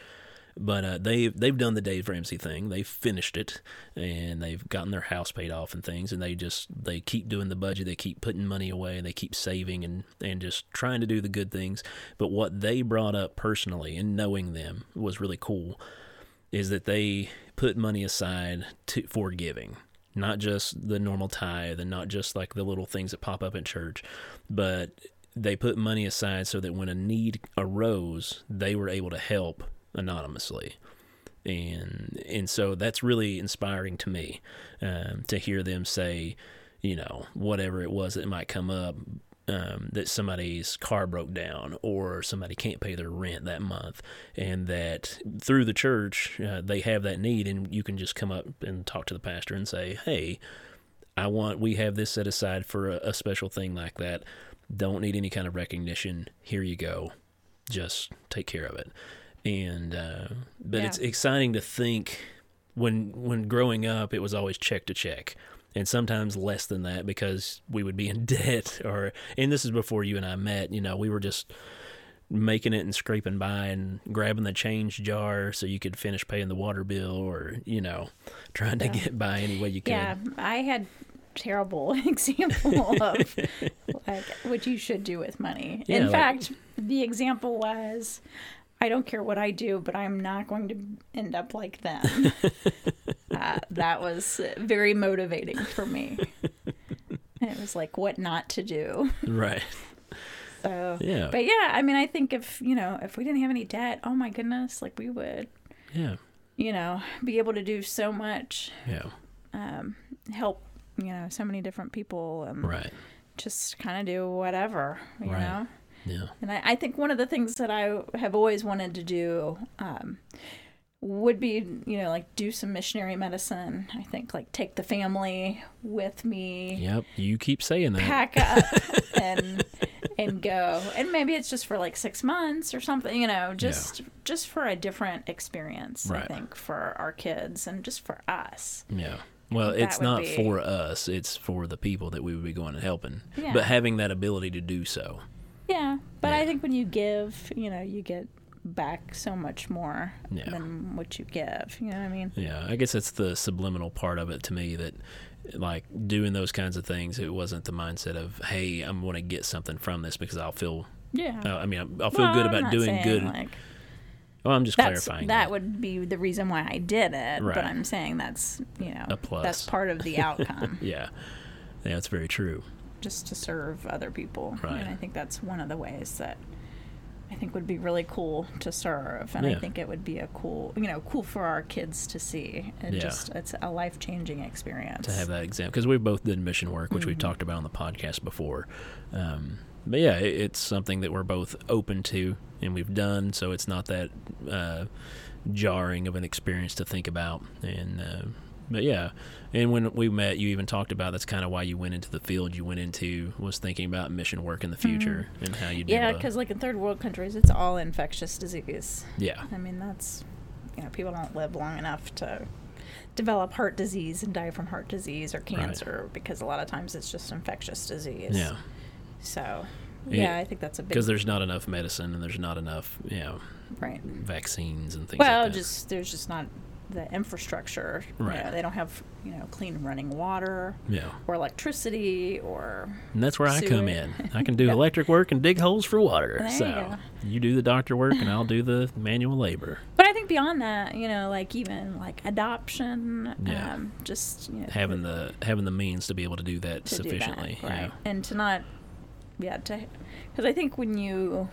but 0.61 0.85
uh, 0.85 0.99
they've 0.99 1.35
they've 1.38 1.57
done 1.57 1.73
the 1.73 1.81
Dave 1.81 2.09
Ramsey 2.09 2.37
thing. 2.37 2.68
They've 2.68 2.87
finished 2.87 3.38
it, 3.38 3.62
and 3.96 4.42
they've 4.42 4.68
gotten 4.68 4.90
their 4.90 5.01
house 5.01 5.33
paid 5.33 5.51
off 5.51 5.73
and 5.73 5.83
things. 5.83 6.12
And 6.12 6.20
they 6.20 6.35
just 6.35 6.68
they 6.85 7.01
keep 7.01 7.29
doing 7.29 7.49
the 7.49 7.57
budget. 7.57 7.87
They 7.87 7.96
keep 7.96 8.20
putting 8.20 8.46
money 8.46 8.68
away. 8.68 8.99
And 8.99 9.07
they 9.07 9.14
keep 9.14 9.35
saving 9.35 9.85
and 9.85 10.05
and 10.20 10.40
just 10.40 10.70
trying 10.73 11.01
to 11.01 11.07
do 11.07 11.23
the 11.23 11.31
good 11.31 11.51
things. 11.51 11.83
But 12.18 12.29
what 12.29 12.61
they 12.61 12.83
brought 12.83 13.14
up 13.14 13.37
personally 13.37 13.96
and 13.96 14.14
knowing 14.14 14.53
them 14.53 14.85
was 14.94 15.20
really 15.20 15.38
cool. 15.40 15.81
Is 16.53 16.68
that 16.68 16.85
they 16.85 17.31
put 17.57 17.77
money 17.77 18.05
aside 18.05 18.66
to 18.87 19.07
for 19.07 19.31
giving, 19.31 19.77
not 20.14 20.40
just 20.40 20.88
the 20.88 20.99
normal 20.99 21.29
tithe 21.29 21.81
and 21.81 21.88
not 21.88 22.09
just 22.09 22.37
like 22.37 22.55
the 22.55 22.64
little 22.64 22.87
things 22.87 23.12
that 23.12 23.20
pop 23.23 23.42
up 23.42 23.55
in 23.55 23.64
church, 23.64 24.03
but 24.51 24.90
they 25.35 25.55
put 25.57 25.79
money 25.79 26.05
aside 26.05 26.49
so 26.49 26.59
that 26.61 26.75
when 26.75 26.88
a 26.88 26.94
need 26.94 27.40
arose, 27.57 28.42
they 28.51 28.75
were 28.75 28.88
able 28.88 29.11
to 29.11 29.18
help 29.18 29.62
anonymously. 29.94 30.74
And 31.44 32.22
and 32.29 32.50
so 32.50 32.74
that's 32.74 33.03
really 33.03 33.38
inspiring 33.38 33.96
to 33.98 34.11
me 34.11 34.40
um, 34.83 35.24
to 35.29 35.38
hear 35.38 35.62
them 35.62 35.85
say, 35.85 36.37
you 36.81 36.96
know, 36.96 37.26
whatever 37.35 37.83
it 37.83 37.90
was 37.90 38.14
that 38.14 38.29
might 38.29 38.48
come 38.48 38.70
up, 38.70 38.94
um, 39.48 39.88
that 39.92 40.09
somebody's 40.09 40.76
car 40.76 41.07
broke 41.07 41.33
down 41.33 41.76
or 41.83 42.22
somebody 42.22 42.55
can't 42.55 42.81
pay 42.81 42.94
their 42.94 43.11
rent 43.11 43.46
that 43.46 43.62
month, 43.62 44.03
and 44.37 44.66
that 44.66 45.18
through 45.40 45.64
the 45.64 45.72
church 45.72 46.38
uh, 46.40 46.61
they 46.61 46.81
have 46.81 47.03
that 47.03 47.18
need, 47.18 47.48
and 47.48 47.74
you 47.74 47.83
can 47.83 47.96
just 47.96 48.14
come 48.14 48.31
up 48.31 48.62
and 48.62 48.87
talk 48.87 49.07
to 49.07 49.14
the 49.14 49.20
pastor 49.20 49.55
and 49.55 49.66
say, 49.66 49.98
hey, 50.05 50.38
I 51.16 51.26
want 51.26 51.59
we 51.59 51.74
have 51.76 51.96
this 51.96 52.11
set 52.11 52.26
aside 52.26 52.66
for 52.66 52.90
a, 52.90 52.96
a 52.98 53.14
special 53.14 53.48
thing 53.48 53.74
like 53.74 53.94
that. 53.94 54.24
Don't 54.74 55.00
need 55.00 55.16
any 55.16 55.31
kind 55.31 55.46
of 55.46 55.57
recognition. 55.57 56.29
Here 56.42 56.62
you 56.62 56.76
go. 56.76 57.12
Just 57.68 58.12
take 58.29 58.46
care 58.46 58.66
of 58.66 58.76
it. 58.76 58.92
And 59.44 59.94
uh, 59.94 60.29
but 60.64 60.83
it's 60.85 60.98
exciting 60.98 61.53
to 61.55 61.61
think 61.61 62.20
when 62.74 63.12
when 63.14 63.48
growing 63.48 63.87
up 63.87 64.14
it 64.14 64.20
was 64.20 64.35
always 64.35 64.57
check 64.59 64.87
to 64.87 64.94
check 64.94 65.35
and 65.74 65.87
sometimes 65.88 66.37
less 66.37 66.66
than 66.66 66.83
that 66.83 67.05
because 67.07 67.62
we 67.68 67.83
would 67.83 67.96
be 67.96 68.09
in 68.09 68.24
debt 68.24 68.81
or 68.85 69.12
and 69.37 69.50
this 69.50 69.64
is 69.64 69.70
before 69.70 70.05
you 70.05 70.16
and 70.16 70.24
I 70.24 70.37
met 70.37 70.72
you 70.72 70.81
know 70.81 70.96
we 70.96 71.09
were 71.11 71.20
just 71.20 71.53
making 72.31 72.72
it 72.72 72.81
and 72.81 72.94
scraping 72.94 73.38
by 73.38 73.66
and 73.66 73.98
grabbing 74.12 74.44
the 74.44 74.53
change 74.53 75.03
jar 75.03 75.53
so 75.53 75.66
you 75.66 75.81
could 75.81 75.96
finish 75.98 76.26
paying 76.29 76.46
the 76.48 76.55
water 76.55 76.85
bill 76.85 77.16
or 77.16 77.57
you 77.64 77.81
know 77.81 78.09
trying 78.55 78.79
to 78.79 78.88
get 78.88 79.18
by 79.18 79.40
any 79.40 79.59
way 79.59 79.68
you 79.68 79.83
could. 79.83 79.90
Yeah, 79.90 80.16
I 80.38 80.57
had 80.59 80.87
terrible 81.35 81.92
example 82.07 83.03
of 83.03 83.37
like 84.07 84.24
what 84.44 84.66
you 84.66 84.76
should 84.76 85.03
do 85.03 85.18
with 85.18 85.40
money. 85.40 85.83
Yeah, 85.87 85.96
In 85.96 86.03
like- 86.05 86.12
fact, 86.12 86.53
the 86.79 87.03
example 87.03 87.59
was 87.59 88.20
I 88.81 88.88
don't 88.88 89.05
care 89.07 89.23
what 89.23 89.37
I 89.38 89.51
do, 89.51 89.79
but 89.79 89.95
I'm 89.95 90.21
not 90.21 90.47
going 90.47 90.69
to 90.69 91.19
end 91.19 91.35
up 91.35 91.53
like 91.55 91.81
them. 91.83 92.33
uh, 93.31 93.59
that 93.71 94.01
was 94.01 94.40
very 94.57 94.95
motivating 94.95 95.59
for 95.59 95.85
me. 95.85 96.19
it 97.43 97.59
was 97.61 97.77
like 97.77 97.99
what 97.99 98.19
not 98.19 98.49
to 98.51 98.62
do. 98.62 99.11
Right. 99.27 99.62
So 100.62 100.99
Yeah. 101.01 101.29
But 101.31 101.45
yeah, 101.45 101.69
I 101.73 101.83
mean, 101.83 101.97
I 101.97 102.07
think 102.07 102.33
if 102.33 102.61
you 102.61 102.75
know, 102.75 102.99
if 103.03 103.16
we 103.16 103.25
didn't 103.25 103.40
have 103.43 103.51
any 103.51 103.64
debt, 103.64 104.01
oh 104.05 104.14
my 104.14 104.31
goodness, 104.31 104.81
like 104.83 104.99
we 104.99 105.11
would, 105.11 105.49
Yeah. 105.95 106.16
you 106.57 106.73
know, 106.73 107.03
be 107.25 107.38
able 107.38 107.53
to 107.55 107.62
do 107.62 107.83
so 107.83 108.12
much, 108.12 108.71
Yeah. 108.87 109.11
um, 109.53 109.97
help, 110.33 110.62
you 110.97 111.07
know, 111.12 111.27
so 111.31 111.45
many 111.45 111.61
different 111.61 111.93
people, 111.93 112.45
and 112.45 112.62
Right. 112.66 112.93
just 113.37 113.79
kind 113.79 114.01
of 114.01 114.07
do 114.14 114.29
whatever, 114.31 114.99
you 115.23 115.31
Right. 115.31 115.40
know. 115.40 115.66
Yeah. 116.06 116.28
And 116.42 116.50
I, 116.50 116.62
I 116.64 116.74
think 116.76 116.96
one 116.98 117.10
of 117.10 117.18
the 117.18 117.26
things 117.26 117.56
that 117.56 117.70
I 117.70 118.00
have 118.14 118.34
always 118.34 118.64
wanted 118.64 118.94
to 118.94 119.02
do 119.02 119.58
um, 119.78 120.18
would 121.02 121.40
be, 121.40 121.66
you 121.86 121.98
know, 121.98 122.08
like 122.08 122.34
do 122.36 122.50
some 122.50 122.72
missionary 122.72 123.16
medicine. 123.16 123.88
I 123.94 124.02
think 124.02 124.34
like 124.34 124.52
take 124.52 124.74
the 124.76 124.82
family 124.82 125.62
with 125.82 126.24
me, 126.24 126.74
Yep. 126.74 127.04
You 127.16 127.38
keep 127.38 127.62
saying 127.62 127.92
that. 127.94 128.02
pack 128.02 128.34
up 128.36 128.64
and 129.20 129.64
and 130.18 130.42
go. 130.42 130.82
And 130.96 131.10
maybe 131.10 131.34
it's 131.34 131.48
just 131.48 131.66
for 131.66 131.78
like 131.78 131.96
six 131.96 132.22
months 132.22 132.74
or 132.74 132.80
something, 132.80 133.18
you 133.20 133.26
know, 133.26 133.54
just 133.54 134.02
just 134.24 134.48
for 134.48 134.66
a 134.66 134.76
different 134.76 135.28
experience. 135.28 136.06
Right. 136.10 136.24
I 136.24 136.26
think 136.26 136.54
for 136.54 136.94
our 136.98 137.12
kids 137.12 137.66
and 137.66 137.82
just 137.82 138.04
for 138.04 138.20
us. 138.28 138.84
Yeah. 138.90 139.16
Well, 139.50 139.72
that 139.72 139.80
it's 139.80 140.00
not 140.00 140.20
be- 140.22 140.36
for 140.36 140.60
us, 140.60 141.08
it's 141.08 141.36
for 141.36 141.66
the 141.66 141.76
people 141.78 142.10
that 142.10 142.22
we 142.22 142.34
would 142.34 142.44
be 142.44 142.52
going 142.52 142.74
and 142.74 142.84
helping. 142.84 143.22
Yeah. 143.36 143.52
But 143.54 143.64
having 143.64 143.96
that 143.96 144.10
ability 144.10 144.50
to 144.52 144.60
do 144.60 144.84
so. 144.84 145.20
Yeah, 145.70 145.98
but 146.20 146.33
I 146.33 146.44
think 146.44 146.62
when 146.62 146.72
you 146.72 146.85
give, 146.85 147.52
you 147.56 147.70
know, 147.70 147.80
you 147.80 148.02
get 148.02 148.26
back 148.64 149.14
so 149.14 149.35
much 149.37 149.70
more 149.70 150.12
Yeah. 150.30 150.50
than 150.50 150.96
what 150.96 151.18
you 151.18 151.24
give. 151.24 151.78
You 151.80 151.90
know 151.92 151.98
what 151.98 152.04
I 152.06 152.09
mean? 152.09 152.33
Yeah, 152.35 152.66
I 152.68 152.76
guess 152.76 152.92
that's 152.92 153.12
the 153.12 153.35
subliminal 153.37 153.90
part 153.90 154.18
of 154.18 154.28
it 154.30 154.42
to 154.44 154.52
me 154.52 154.76
that 154.76 154.94
like 155.54 155.85
doing 156.06 156.33
those 156.35 156.52
kinds 156.52 156.76
of 156.76 156.85
things 156.85 157.18
it 157.18 157.33
wasn't 157.33 157.64
the 157.64 157.72
mindset 157.72 158.14
of 158.14 158.40
hey 158.44 158.83
i'm 158.83 159.00
going 159.00 159.14
to 159.14 159.22
get 159.22 159.42
something 159.46 159.78
from 159.78 160.02
this 160.02 160.18
because 160.18 160.37
i'll 160.37 160.52
feel 160.52 160.87
Yeah. 161.12 161.40
uh, 161.44 161.56
i 161.56 161.64
mean 161.66 161.98
i'll 162.00 162.11
feel 162.11 162.26
Well, 162.26 162.35
good 162.35 162.46
I'm 162.46 162.54
about 162.54 162.70
doing 162.70 163.00
good 163.02 163.24
Like, 163.24 163.48
well 164.44 164.54
i'm 164.54 164.66
just 164.66 164.76
clarifying 164.76 165.28
that 165.28 165.50
would 165.50 165.80
be 165.80 165.98
the 166.04 166.18
reason 166.18 166.50
why 166.50 166.68
I 166.70 166.76
did 166.76 167.14
it. 167.14 167.42
Right. 167.42 167.54
But 167.54 167.64
I'm 167.64 167.85
saying 167.85 168.18
that's 168.18 168.61
you 168.78 168.92
know 168.94 169.06
A 169.09 169.16
plus. 169.16 169.42
that's 169.42 169.64
part 169.66 169.88
of 169.88 170.00
the 170.02 170.18
outcome, 170.28 170.78
yeah 170.83 171.09
yeah 171.85 171.94
that's 171.94 172.09
very 172.09 172.28
true 172.28 172.62
just 173.00 173.26
to 173.28 173.34
serve 173.34 173.86
other 173.86 174.10
people. 174.10 174.56
Right. 174.62 174.80
And 174.80 174.88
I 174.88 174.94
think 174.96 175.12
that's 175.12 175.42
one 175.42 175.60
of 175.60 175.68
the 175.68 175.76
ways 175.76 176.18
that 176.18 176.36
I 177.30 177.36
think 177.36 177.54
would 177.54 177.66
be 177.66 177.78
really 177.78 178.04
cool 178.08 178.46
to 178.58 178.72
serve, 178.72 179.36
and 179.36 179.46
Yeah. 179.46 179.52
I 179.52 179.60
think 179.60 179.78
it 179.78 179.86
would 179.86 180.04
be 180.04 180.18
a 180.18 180.26
cool, 180.34 180.72
you 180.76 180.82
know, 180.88 180.98
cool 181.00 181.22
for 181.22 181.44
our 181.44 181.62
kids 181.62 182.08
to 182.08 182.18
see. 182.18 182.72
It 182.82 182.94
Yeah. 182.94 182.98
just 183.00 183.28
it's 183.30 183.54
a 183.62 183.70
life 183.70 184.00
changing 184.00 184.40
experience. 184.40 185.06
to 185.06 185.12
have 185.12 185.28
that 185.28 185.44
exam 185.44 185.66
because 185.68 185.86
we've 185.86 186.02
both 186.02 186.24
done 186.24 186.42
mission 186.42 186.72
work 186.72 186.92
which 186.92 187.06
we've 187.06 187.16
Mm-hmm. 187.16 187.28
talked 187.28 187.42
about 187.42 187.56
on 187.58 187.62
the 187.62 187.70
podcast 187.70 188.24
before 188.24 188.66
um, 189.12 189.58
but 189.86 190.00
yeah 190.00 190.16
it, 190.18 190.40
it's 190.40 190.58
something 190.58 191.00
that 191.02 191.12
we're 191.12 191.22
both 191.22 191.54
open 191.68 192.02
to 192.02 192.36
and 192.60 192.74
we've 192.74 192.92
done 192.92 193.32
so 193.32 193.52
it's 193.52 193.68
not 193.68 193.84
that 193.86 194.10
uh, 194.50 194.86
jarring 195.52 196.08
of 196.08 196.16
an 196.16 196.24
experience 196.24 196.74
to 196.74 196.84
think 196.84 197.06
about 197.06 197.44
and 197.62 198.00
uh, 198.00 198.22
but 198.70 198.83
yeah 198.83 199.11
and 199.52 199.72
when 199.72 199.92
we 199.94 200.09
met 200.09 200.38
you 200.38 200.48
even 200.48 200.64
talked 200.66 200.92
about 200.92 201.11
that's 201.12 201.24
kind 201.24 201.44
of 201.44 201.50
why 201.50 201.62
you 201.62 201.76
went 201.76 201.92
into 201.94 202.11
the 202.11 202.20
field 202.20 202.54
you 202.54 202.64
went 202.64 202.78
into 202.78 203.33
was 203.38 203.59
thinking 203.59 203.85
about 203.87 204.11
mission 204.11 204.44
work 204.44 204.62
in 204.64 204.70
the 204.70 204.76
future 204.76 205.26
and 205.40 205.56
how 205.56 205.68
you 205.70 205.85
Mm-hmm. 205.85 205.90
Yeah, 205.90 206.12
because 206.12 206.37
like 206.37 206.50
in 206.50 206.59
third 206.59 206.76
world 206.76 207.00
countries, 207.00 207.35
it's 207.37 207.50
all 207.50 207.76
infectious 207.76 208.38
disease. 208.38 209.04
yeah 209.18 209.42
I 209.52 209.59
mean, 209.59 209.78
that's 209.78 210.24
you 210.76 210.85
know, 210.85 210.88
people 210.90 211.12
don't 211.12 211.35
live 211.35 211.56
long 211.56 211.78
enough 211.78 212.14
to 212.16 212.46
develop 213.16 213.52
heart 213.54 213.76
disease 213.76 214.22
and 214.22 214.33
die 214.33 214.50
from 214.50 214.66
heart 214.68 214.88
disease 214.88 215.35
or 215.35 215.40
cancer 215.40 216.09
because 216.12 216.40
a 216.40 216.44
lot 216.46 216.61
of 216.61 216.66
times 216.68 216.94
it's 216.94 217.11
just 217.11 217.33
infectious 217.33 217.87
disease. 217.87 218.37
yeah 218.37 218.56
So, 219.20 219.66
Yeah, 220.09 220.37
I 220.38 220.44
think 220.44 220.61
that's 220.61 220.78
a 220.78 220.83
big 220.83 220.88
because 220.90 221.06
there's 221.06 221.26
not 221.26 221.42
enough 221.42 221.66
medicine 221.68 222.14
and 222.14 222.22
there's 222.22 222.38
not 222.38 222.56
enough 222.56 222.98
you 223.04 223.18
know 223.18 223.40
right. 223.80 224.00
vaccines 224.02 224.94
and 224.94 225.09
things 225.09 225.18
Well, 225.18 225.42
like 225.44 225.52
that 225.52 225.59
just 225.59 225.88
there's 225.88 226.11
just 226.11 226.28
not 226.28 226.46
the 226.90 227.11
infrastructure. 227.12 228.05
you 228.18 228.24
Right. 228.26 228.44
know, 228.44 228.50
they 228.50 228.62
don't 228.62 228.72
have 228.72 229.03
you 229.24 229.33
know 229.33 229.46
clean 229.50 229.83
running 229.83 230.11
water 230.11 230.74
yeah 230.88 231.11
or 231.26 231.35
electricity 231.35 232.40
or 232.40 232.88
And 233.14 233.22
that's 233.22 233.38
where 233.38 233.48
I 233.48 233.61
come 233.61 233.87
in. 233.88 234.12
I 234.35 234.42
can 234.42 234.57
do 234.57 234.70
electric 234.79 235.09
work 235.09 235.31
and 235.33 235.42
dig 235.42 235.59
holes 235.59 235.85
for 235.85 236.00
water. 236.00 236.37
There 236.38 236.48
you 236.50 236.59
so 236.59 236.64
go. 236.72 236.96
you 237.29 237.38
do 237.40 237.55
the 237.55 237.62
doctor 237.62 237.96
work 237.96 238.14
and 238.14 238.29
I'll 238.31 238.44
do 238.44 238.62
the 238.62 238.90
manual 238.96 239.37
labor. 239.37 239.79
But 239.96 240.07
I 240.07 240.12
think 240.12 240.29
beyond 240.29 240.61
that, 240.62 240.94
you 240.94 241.07
know, 241.09 241.29
like 241.29 241.55
even 241.55 241.98
like 241.98 242.22
adoption, 242.24 243.35
Yeah. 243.44 243.74
um, 243.74 243.92
just 244.05 244.50
you 244.53 244.61
know, 244.61 244.66
Having 244.70 245.03
the 245.03 245.33
having 245.42 245.64
the 245.64 245.70
means 245.70 246.07
to 246.09 246.14
be 246.14 246.22
able 246.24 246.37
to 246.37 246.42
do 246.42 246.59
that 246.61 246.85
to 246.87 246.96
do 247.03 247.03
that, 247.03 247.09
sufficiently. 247.22 247.59
right? 247.62 247.90
And 248.05 248.24
to 248.24 248.35
not, 248.35 248.62
yeah, 249.38 249.59
to 249.59 249.81
because 250.33 250.44
I 250.44 250.53
think 250.53 250.79
when 250.79 250.96
you, 250.96 251.48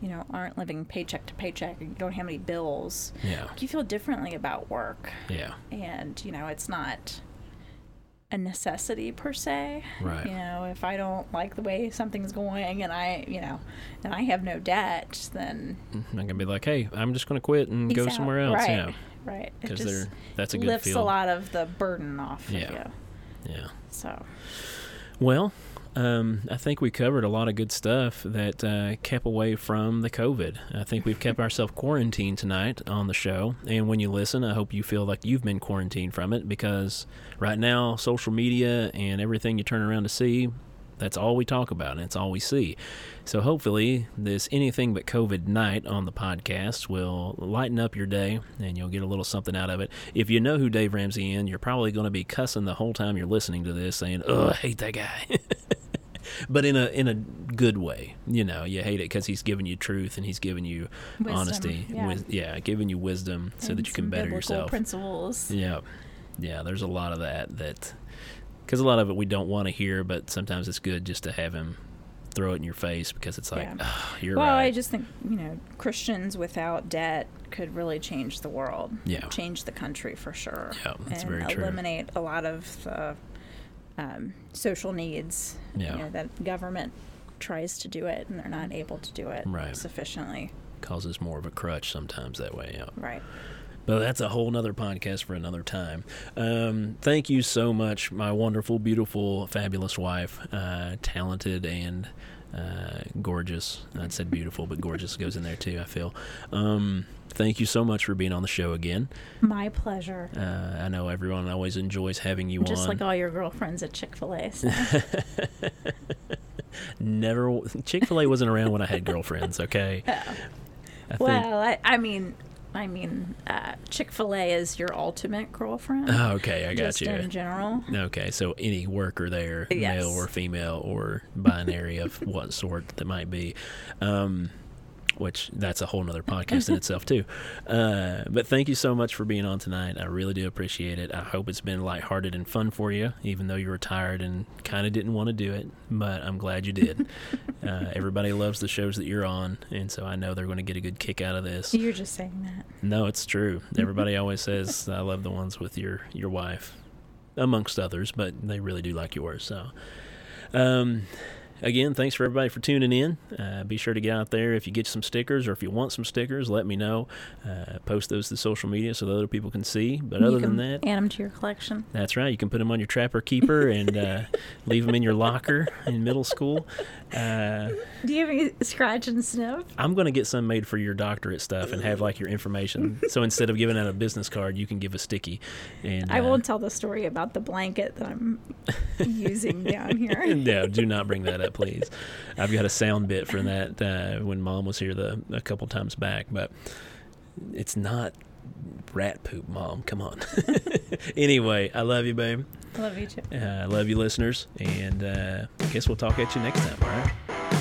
you 0.00 0.08
know, 0.08 0.24
aren't 0.30 0.56
living 0.56 0.84
paycheck 0.84 1.26
to 1.26 1.34
paycheck, 1.34 1.80
and 1.80 1.90
you 1.90 1.96
don't 1.98 2.12
have 2.12 2.26
any 2.26 2.38
bills, 2.38 3.12
Yeah. 3.22 3.48
you 3.58 3.68
feel 3.68 3.82
differently 3.82 4.34
about 4.34 4.70
work, 4.70 5.12
Yeah. 5.28 5.54
and 5.70 6.20
you 6.24 6.32
know, 6.32 6.46
it's 6.46 6.68
not 6.68 7.20
a 8.32 8.38
necessity 8.38 9.10
per 9.10 9.32
se. 9.32 9.82
Right. 10.00 10.24
You 10.24 10.32
know, 10.32 10.64
if 10.70 10.84
I 10.84 10.96
don't 10.96 11.30
like 11.32 11.56
the 11.56 11.62
way 11.62 11.90
something's 11.90 12.30
going, 12.32 12.82
and 12.82 12.92
I, 12.92 13.24
you 13.26 13.40
know, 13.40 13.58
and 14.04 14.14
I 14.14 14.22
have 14.22 14.44
no 14.44 14.58
debt, 14.60 15.28
then 15.32 15.76
mm-hmm. 15.92 16.18
I'm 16.18 16.26
gonna 16.26 16.34
be 16.34 16.44
like, 16.44 16.64
hey, 16.64 16.88
I'm 16.92 17.12
just 17.12 17.26
gonna 17.26 17.40
quit 17.40 17.68
and 17.68 17.92
go 17.94 18.04
out. 18.04 18.12
somewhere 18.12 18.40
else. 18.40 18.54
Right. 18.54 18.70
Yeah. 18.70 18.92
Right. 19.24 19.52
Because 19.60 19.84
they're 19.84 20.06
that's 20.36 20.54
a 20.54 20.58
good 20.58 20.66
lifts 20.68 20.86
field. 20.86 20.98
a 20.98 21.02
lot 21.02 21.28
of 21.28 21.52
the 21.52 21.66
burden 21.66 22.18
off 22.20 22.48
Yeah. 22.50 22.60
of 22.60 22.70
you. 23.46 23.52
Yeah. 23.54 23.66
So 23.90 24.24
Well, 25.18 25.52
um, 25.96 26.42
I 26.50 26.56
think 26.56 26.80
we 26.80 26.90
covered 26.90 27.24
a 27.24 27.28
lot 27.28 27.48
of 27.48 27.54
good 27.54 27.72
stuff 27.72 28.22
that 28.24 28.62
uh, 28.62 28.96
kept 29.02 29.26
away 29.26 29.56
from 29.56 30.02
the 30.02 30.10
COVID. 30.10 30.56
I 30.74 30.84
think 30.84 31.04
we've 31.04 31.18
kept 31.18 31.40
ourselves 31.40 31.72
quarantined 31.74 32.38
tonight 32.38 32.80
on 32.86 33.06
the 33.06 33.14
show. 33.14 33.56
And 33.66 33.88
when 33.88 34.00
you 34.00 34.10
listen, 34.10 34.44
I 34.44 34.54
hope 34.54 34.72
you 34.72 34.82
feel 34.82 35.04
like 35.04 35.24
you've 35.24 35.42
been 35.42 35.60
quarantined 35.60 36.14
from 36.14 36.32
it 36.32 36.48
because 36.48 37.06
right 37.38 37.58
now, 37.58 37.96
social 37.96 38.32
media 38.32 38.90
and 38.94 39.20
everything 39.20 39.58
you 39.58 39.64
turn 39.64 39.82
around 39.82 40.04
to 40.04 40.08
see, 40.08 40.48
that's 40.98 41.16
all 41.16 41.34
we 41.34 41.44
talk 41.44 41.70
about 41.70 41.92
and 41.92 42.02
it's 42.02 42.14
all 42.14 42.30
we 42.30 42.40
see. 42.40 42.76
So 43.24 43.40
hopefully, 43.40 44.06
this 44.16 44.48
anything 44.52 44.94
but 44.94 45.06
COVID 45.06 45.48
night 45.48 45.86
on 45.86 46.04
the 46.04 46.12
podcast 46.12 46.88
will 46.88 47.34
lighten 47.38 47.80
up 47.80 47.96
your 47.96 48.06
day 48.06 48.40
and 48.58 48.76
you'll 48.76 48.88
get 48.88 49.02
a 49.02 49.06
little 49.06 49.24
something 49.24 49.56
out 49.56 49.70
of 49.70 49.80
it. 49.80 49.90
If 50.14 50.30
you 50.30 50.40
know 50.40 50.58
who 50.58 50.68
Dave 50.68 50.94
Ramsey 50.94 51.34
is, 51.34 51.48
you're 51.48 51.58
probably 51.58 51.90
going 51.90 52.04
to 52.04 52.10
be 52.10 52.24
cussing 52.24 52.64
the 52.64 52.74
whole 52.74 52.92
time 52.92 53.16
you're 53.16 53.26
listening 53.26 53.64
to 53.64 53.72
this, 53.72 53.96
saying, 53.96 54.22
"Oh, 54.26 54.50
I 54.50 54.54
hate 54.54 54.78
that 54.78 54.92
guy." 54.92 55.26
but 56.48 56.64
in 56.64 56.76
a 56.76 56.86
in 56.86 57.08
a 57.08 57.14
good 57.14 57.78
way, 57.78 58.16
you 58.26 58.44
know, 58.44 58.64
you 58.64 58.82
hate 58.82 59.00
it 59.00 59.04
because 59.04 59.26
he's 59.26 59.42
giving 59.42 59.66
you 59.66 59.76
truth 59.76 60.16
and 60.16 60.26
he's 60.26 60.38
giving 60.38 60.64
you 60.64 60.88
Wisdom, 61.18 61.36
honesty, 61.36 61.86
yeah. 61.88 62.06
wis- 62.08 62.24
yeah, 62.28 62.58
giving 62.60 62.88
you 62.88 62.98
wisdom 62.98 63.52
so 63.58 63.70
and 63.70 63.78
that 63.78 63.86
you 63.88 63.92
can 63.92 64.10
better 64.10 64.28
yourself. 64.30 64.68
Principles. 64.70 65.50
Yeah, 65.50 65.80
yeah. 66.38 66.62
There's 66.62 66.82
a 66.82 66.86
lot 66.88 67.12
of 67.12 67.20
that 67.20 67.56
that 67.58 67.94
because 68.66 68.80
a 68.80 68.84
lot 68.86 68.98
of 68.98 69.10
it 69.10 69.16
we 69.16 69.26
don't 69.26 69.48
want 69.48 69.66
to 69.66 69.72
hear, 69.72 70.04
but 70.04 70.30
sometimes 70.30 70.68
it's 70.68 70.78
good 70.78 71.04
just 71.04 71.24
to 71.24 71.32
have 71.32 71.52
him 71.52 71.76
throw 72.32 72.52
it 72.52 72.56
in 72.56 72.62
your 72.62 72.74
face 72.74 73.10
because 73.10 73.38
it's 73.38 73.50
like, 73.50 73.62
Yeah. 73.62 73.76
"Ah, 73.80 74.16
you're 74.20 74.36
well, 74.36 74.46
right. 74.46 74.66
I 74.66 74.70
just 74.70 74.88
think 74.90 75.04
you 75.28 75.36
know 75.36 75.58
Christians 75.78 76.38
without 76.38 76.88
debt 76.88 77.26
could 77.50 77.74
really 77.74 77.98
change 77.98 78.42
the 78.42 78.48
world. 78.48 78.92
Yeah. 79.04 79.26
change 79.26 79.64
the 79.64 79.72
country 79.72 80.14
for 80.14 80.32
sure. 80.32 80.70
Yeah, 80.86 80.94
that's 81.08 81.22
and 81.22 81.30
very 81.30 81.44
true. 81.52 81.64
eliminate 81.64 82.10
a 82.14 82.20
lot 82.20 82.44
of 82.46 82.84
the 82.84 83.16
um, 83.98 84.34
social 84.52 84.92
needs. 84.92 85.56
Yeah. 85.76 85.92
you 85.96 85.98
know, 86.02 86.10
that 86.10 86.42
government 86.44 86.92
tries 87.38 87.78
to 87.78 87.88
do 87.88 88.06
it 88.06 88.28
and 88.28 88.38
they're 88.38 88.48
not 88.48 88.72
able 88.72 88.98
to 88.98 89.12
do 89.12 89.28
it 89.30 89.44
Right. 89.46 89.76
sufficiently. 89.76 90.52
causes 90.82 91.20
more 91.20 91.38
of 91.38 91.44
a 91.46 91.50
crutch 91.50 91.90
sometimes 91.92 92.38
that 92.38 92.54
way. 92.54 92.72
Yeah. 92.74 92.86
Right. 92.96 93.22
But 93.86 93.98
that's 94.00 94.20
a 94.20 94.28
whole 94.30 94.50
nother 94.50 94.72
podcast 94.72 95.24
for 95.24 95.34
another 95.34 95.62
time. 95.62 96.04
Um, 96.36 96.96
thank 97.02 97.28
you 97.28 97.42
so 97.42 97.72
much, 97.72 98.10
my 98.12 98.30
wonderful, 98.32 98.78
beautiful, 98.78 99.46
fabulous 99.46 99.98
wife, 99.98 100.38
uh, 100.52 100.96
talented 101.02 101.66
and 101.66 102.08
uh, 102.54 103.00
gorgeous. 103.20 103.82
I 103.98 104.08
said 104.08 104.30
beautiful, 104.30 104.66
but 104.66 104.80
gorgeous 104.80 105.16
goes 105.16 105.36
in 105.36 105.42
there 105.42 105.56
too, 105.56 105.78
I 105.80 105.84
feel. 105.84 106.14
Um, 106.52 107.06
thank 107.28 107.60
you 107.60 107.66
so 107.66 107.84
much 107.84 108.04
for 108.04 108.14
being 108.14 108.32
on 108.32 108.42
the 108.42 108.48
show 108.48 108.72
again. 108.72 109.08
My 109.40 109.68
pleasure. 109.68 110.30
Uh, 110.36 110.82
I 110.84 110.88
know 110.88 111.08
everyone 111.08 111.48
always 111.48 111.76
enjoys 111.76 112.18
having 112.18 112.50
you 112.50 112.60
Just 112.60 112.70
on. 112.70 112.76
Just 112.76 112.88
like 112.88 113.02
all 113.02 113.14
your 113.14 113.30
girlfriends 113.30 113.82
at 113.82 113.92
Chick 113.92 114.16
Fil 114.16 114.34
A. 114.34 114.52
Never, 117.00 117.60
Chick 117.84 118.06
fil 118.06 118.20
A 118.20 118.26
wasn't 118.26 118.50
around 118.50 118.72
when 118.72 118.82
I 118.82 118.86
had 118.86 119.04
girlfriends, 119.04 119.60
okay? 119.60 120.02
I 120.06 121.16
think, 121.16 121.20
well, 121.20 121.60
I, 121.60 121.78
I 121.84 121.96
mean, 121.96 122.34
I 122.74 122.86
mean, 122.86 123.34
uh, 123.46 123.72
Chick 123.88 124.12
Fil 124.12 124.34
A 124.34 124.52
is 124.52 124.78
your 124.78 124.94
ultimate 124.94 125.50
girlfriend. 125.52 126.08
oh, 126.10 126.32
okay, 126.34 126.66
I 126.66 126.74
got 126.74 126.84
just 126.84 127.00
you. 127.00 127.10
in 127.10 127.28
general. 127.30 127.82
Okay, 127.92 128.30
so 128.30 128.54
any 128.58 128.86
worker 128.86 129.28
there, 129.28 129.66
Yes. 129.70 130.02
male 130.04 130.10
or 130.10 130.28
female 130.28 130.80
or 130.84 131.22
binary 131.34 131.98
of 131.98 132.16
what 132.26 132.52
sort 132.52 132.86
that 132.96 133.04
might 133.06 133.28
be. 133.30 133.54
Um, 134.00 134.50
which 135.20 135.50
that's 135.52 135.82
a 135.82 135.86
whole 135.86 136.02
nother 136.02 136.22
podcast 136.22 136.68
in 136.70 136.74
itself 136.74 137.04
too. 137.04 137.24
Uh, 137.66 138.24
but 138.30 138.46
thank 138.46 138.68
you 138.68 138.74
so 138.74 138.94
much 138.94 139.14
for 139.14 139.24
being 139.24 139.44
on 139.44 139.58
tonight. 139.58 139.96
I 140.00 140.06
really 140.06 140.32
do 140.32 140.46
appreciate 140.46 140.98
it. 140.98 141.14
I 141.14 141.20
hope 141.20 141.48
it's 141.48 141.60
been 141.60 141.82
lighthearted 141.82 142.34
and 142.34 142.48
fun 142.48 142.70
for 142.70 142.90
you, 142.90 143.12
even 143.22 143.46
though 143.46 143.56
you 143.56 143.68
were 143.68 143.78
tired 143.78 144.22
and 144.22 144.46
kind 144.64 144.86
of 144.86 144.92
didn't 144.92 145.12
want 145.12 145.26
to 145.26 145.32
do 145.34 145.52
it. 145.52 145.68
But 145.90 146.22
I'm 146.22 146.38
glad 146.38 146.66
you 146.66 146.72
did. 146.72 147.06
uh, 147.62 147.86
everybody 147.92 148.32
loves 148.32 148.60
the 148.60 148.68
shows 148.68 148.96
that 148.96 149.04
you're 149.04 149.26
on, 149.26 149.58
and 149.70 149.90
so 149.90 150.04
I 150.06 150.16
know 150.16 150.32
they're 150.32 150.46
going 150.46 150.56
to 150.56 150.62
get 150.62 150.76
a 150.76 150.80
good 150.80 150.98
kick 150.98 151.20
out 151.20 151.36
of 151.36 151.44
this. 151.44 151.74
You're 151.74 151.92
just 151.92 152.14
saying 152.14 152.42
that. 152.44 152.64
No, 152.82 153.04
it's 153.06 153.26
true. 153.26 153.60
Everybody 153.78 154.16
always 154.16 154.40
says 154.40 154.88
I 154.88 155.00
love 155.00 155.22
the 155.22 155.30
ones 155.30 155.60
with 155.60 155.76
your 155.76 156.00
your 156.12 156.30
wife, 156.30 156.74
amongst 157.36 157.78
others, 157.78 158.10
but 158.10 158.34
they 158.42 158.58
really 158.58 158.82
do 158.82 158.94
like 158.94 159.14
yours. 159.14 159.44
So. 159.44 159.66
Um, 160.52 161.02
again, 161.62 161.94
thanks 161.94 162.14
for 162.14 162.24
everybody 162.24 162.48
for 162.48 162.60
tuning 162.60 162.92
in. 162.92 163.18
Uh, 163.38 163.64
be 163.64 163.76
sure 163.76 163.94
to 163.94 164.00
get 164.00 164.12
out 164.16 164.30
there 164.30 164.54
if 164.54 164.66
you 164.66 164.72
get 164.72 164.86
some 164.86 165.02
stickers 165.02 165.46
or 165.48 165.52
if 165.52 165.62
you 165.62 165.70
want 165.70 165.92
some 165.92 166.04
stickers, 166.04 166.50
let 166.50 166.66
me 166.66 166.76
know. 166.76 167.08
Uh, 167.46 167.78
post 167.84 168.08
those 168.10 168.28
to 168.28 168.36
social 168.36 168.68
media 168.68 168.94
so 168.94 169.06
that 169.06 169.12
other 169.14 169.26
people 169.26 169.50
can 169.50 169.64
see. 169.64 170.00
But 170.02 170.22
other 170.22 170.36
you 170.36 170.40
than 170.40 170.56
that, 170.56 170.86
add 170.86 170.96
them 170.96 171.08
to 171.08 171.22
your 171.22 171.30
collection. 171.30 171.84
that's 171.92 172.16
right. 172.16 172.28
You 172.28 172.36
can 172.36 172.50
put 172.50 172.58
them 172.58 172.70
on 172.70 172.78
your 172.80 172.86
trapper 172.86 173.20
keeper 173.20 173.68
and 173.68 173.96
uh, 173.96 174.20
leave 174.66 174.86
them 174.86 174.94
in 174.94 175.02
your 175.02 175.14
locker 175.14 175.68
in 175.86 176.04
middle 176.04 176.24
school. 176.24 176.66
Uh, 177.12 177.70
Do 178.04 178.14
you 178.14 178.20
have 178.20 178.30
any 178.30 178.50
scratch 178.62 179.08
and 179.08 179.24
sniff? 179.24 179.64
I'm 179.78 179.94
going 179.94 180.04
to 180.06 180.10
get 180.12 180.26
some 180.26 180.46
made 180.46 180.66
for 180.66 180.76
your 180.78 180.94
doctorate 180.94 181.40
stuff 181.40 181.72
and 181.72 181.82
have 181.82 182.00
like 182.00 182.20
your 182.20 182.28
information. 182.28 183.00
so 183.08 183.22
instead 183.22 183.50
of 183.50 183.56
giving 183.56 183.76
out 183.76 183.86
a 183.86 183.92
business 183.92 184.28
card, 184.28 184.56
you 184.56 184.66
can 184.66 184.78
give 184.78 184.94
a 184.94 184.98
sticky. 184.98 185.40
And 185.82 186.10
I 186.10 186.20
uh, 186.20 186.24
won't 186.24 186.44
tell 186.44 186.58
the 186.58 186.70
story 186.70 187.06
about 187.06 187.34
the 187.34 187.40
blanket 187.40 187.96
that 187.96 188.06
I'm 188.08 188.38
using 188.98 189.64
down 189.64 189.96
here. 189.96 190.26
no, 190.34 190.66
do 190.66 190.86
not 190.86 191.06
bring 191.06 191.24
that 191.24 191.40
up, 191.40 191.49
please. 191.50 191.90
I've 192.38 192.52
got 192.52 192.64
a 192.64 192.68
sound 192.68 193.08
bit 193.08 193.26
for 193.28 193.42
that 193.42 193.82
uh, 193.82 194.24
when 194.24 194.40
Mom 194.40 194.64
was 194.64 194.78
here 194.78 194.94
the 194.94 195.22
a 195.32 195.40
couple 195.40 195.66
times 195.66 195.94
back, 195.94 196.26
but 196.30 196.50
it's 197.52 197.76
not 197.76 198.14
rat 198.92 199.22
poop, 199.22 199.48
Mom. 199.48 199.82
Come 199.82 200.02
on. 200.02 200.20
anyway, 201.16 201.70
I 201.74 201.82
love 201.82 202.06
you, 202.06 202.14
babe. 202.14 202.44
I 202.76 202.80
love 202.80 202.98
you 202.98 203.06
too. 203.06 203.22
Uh, 203.32 203.36
I 203.62 203.64
love 203.66 203.88
you, 203.88 203.96
listeners, 203.98 204.46
and 204.58 205.02
uh, 205.02 205.46
I 205.58 205.64
guess 205.66 205.88
we'll 205.88 205.96
talk 205.96 206.18
at 206.18 206.34
you 206.34 206.42
next 206.42 206.60
time. 206.60 206.78
All 206.82 206.88
right. 206.88 207.56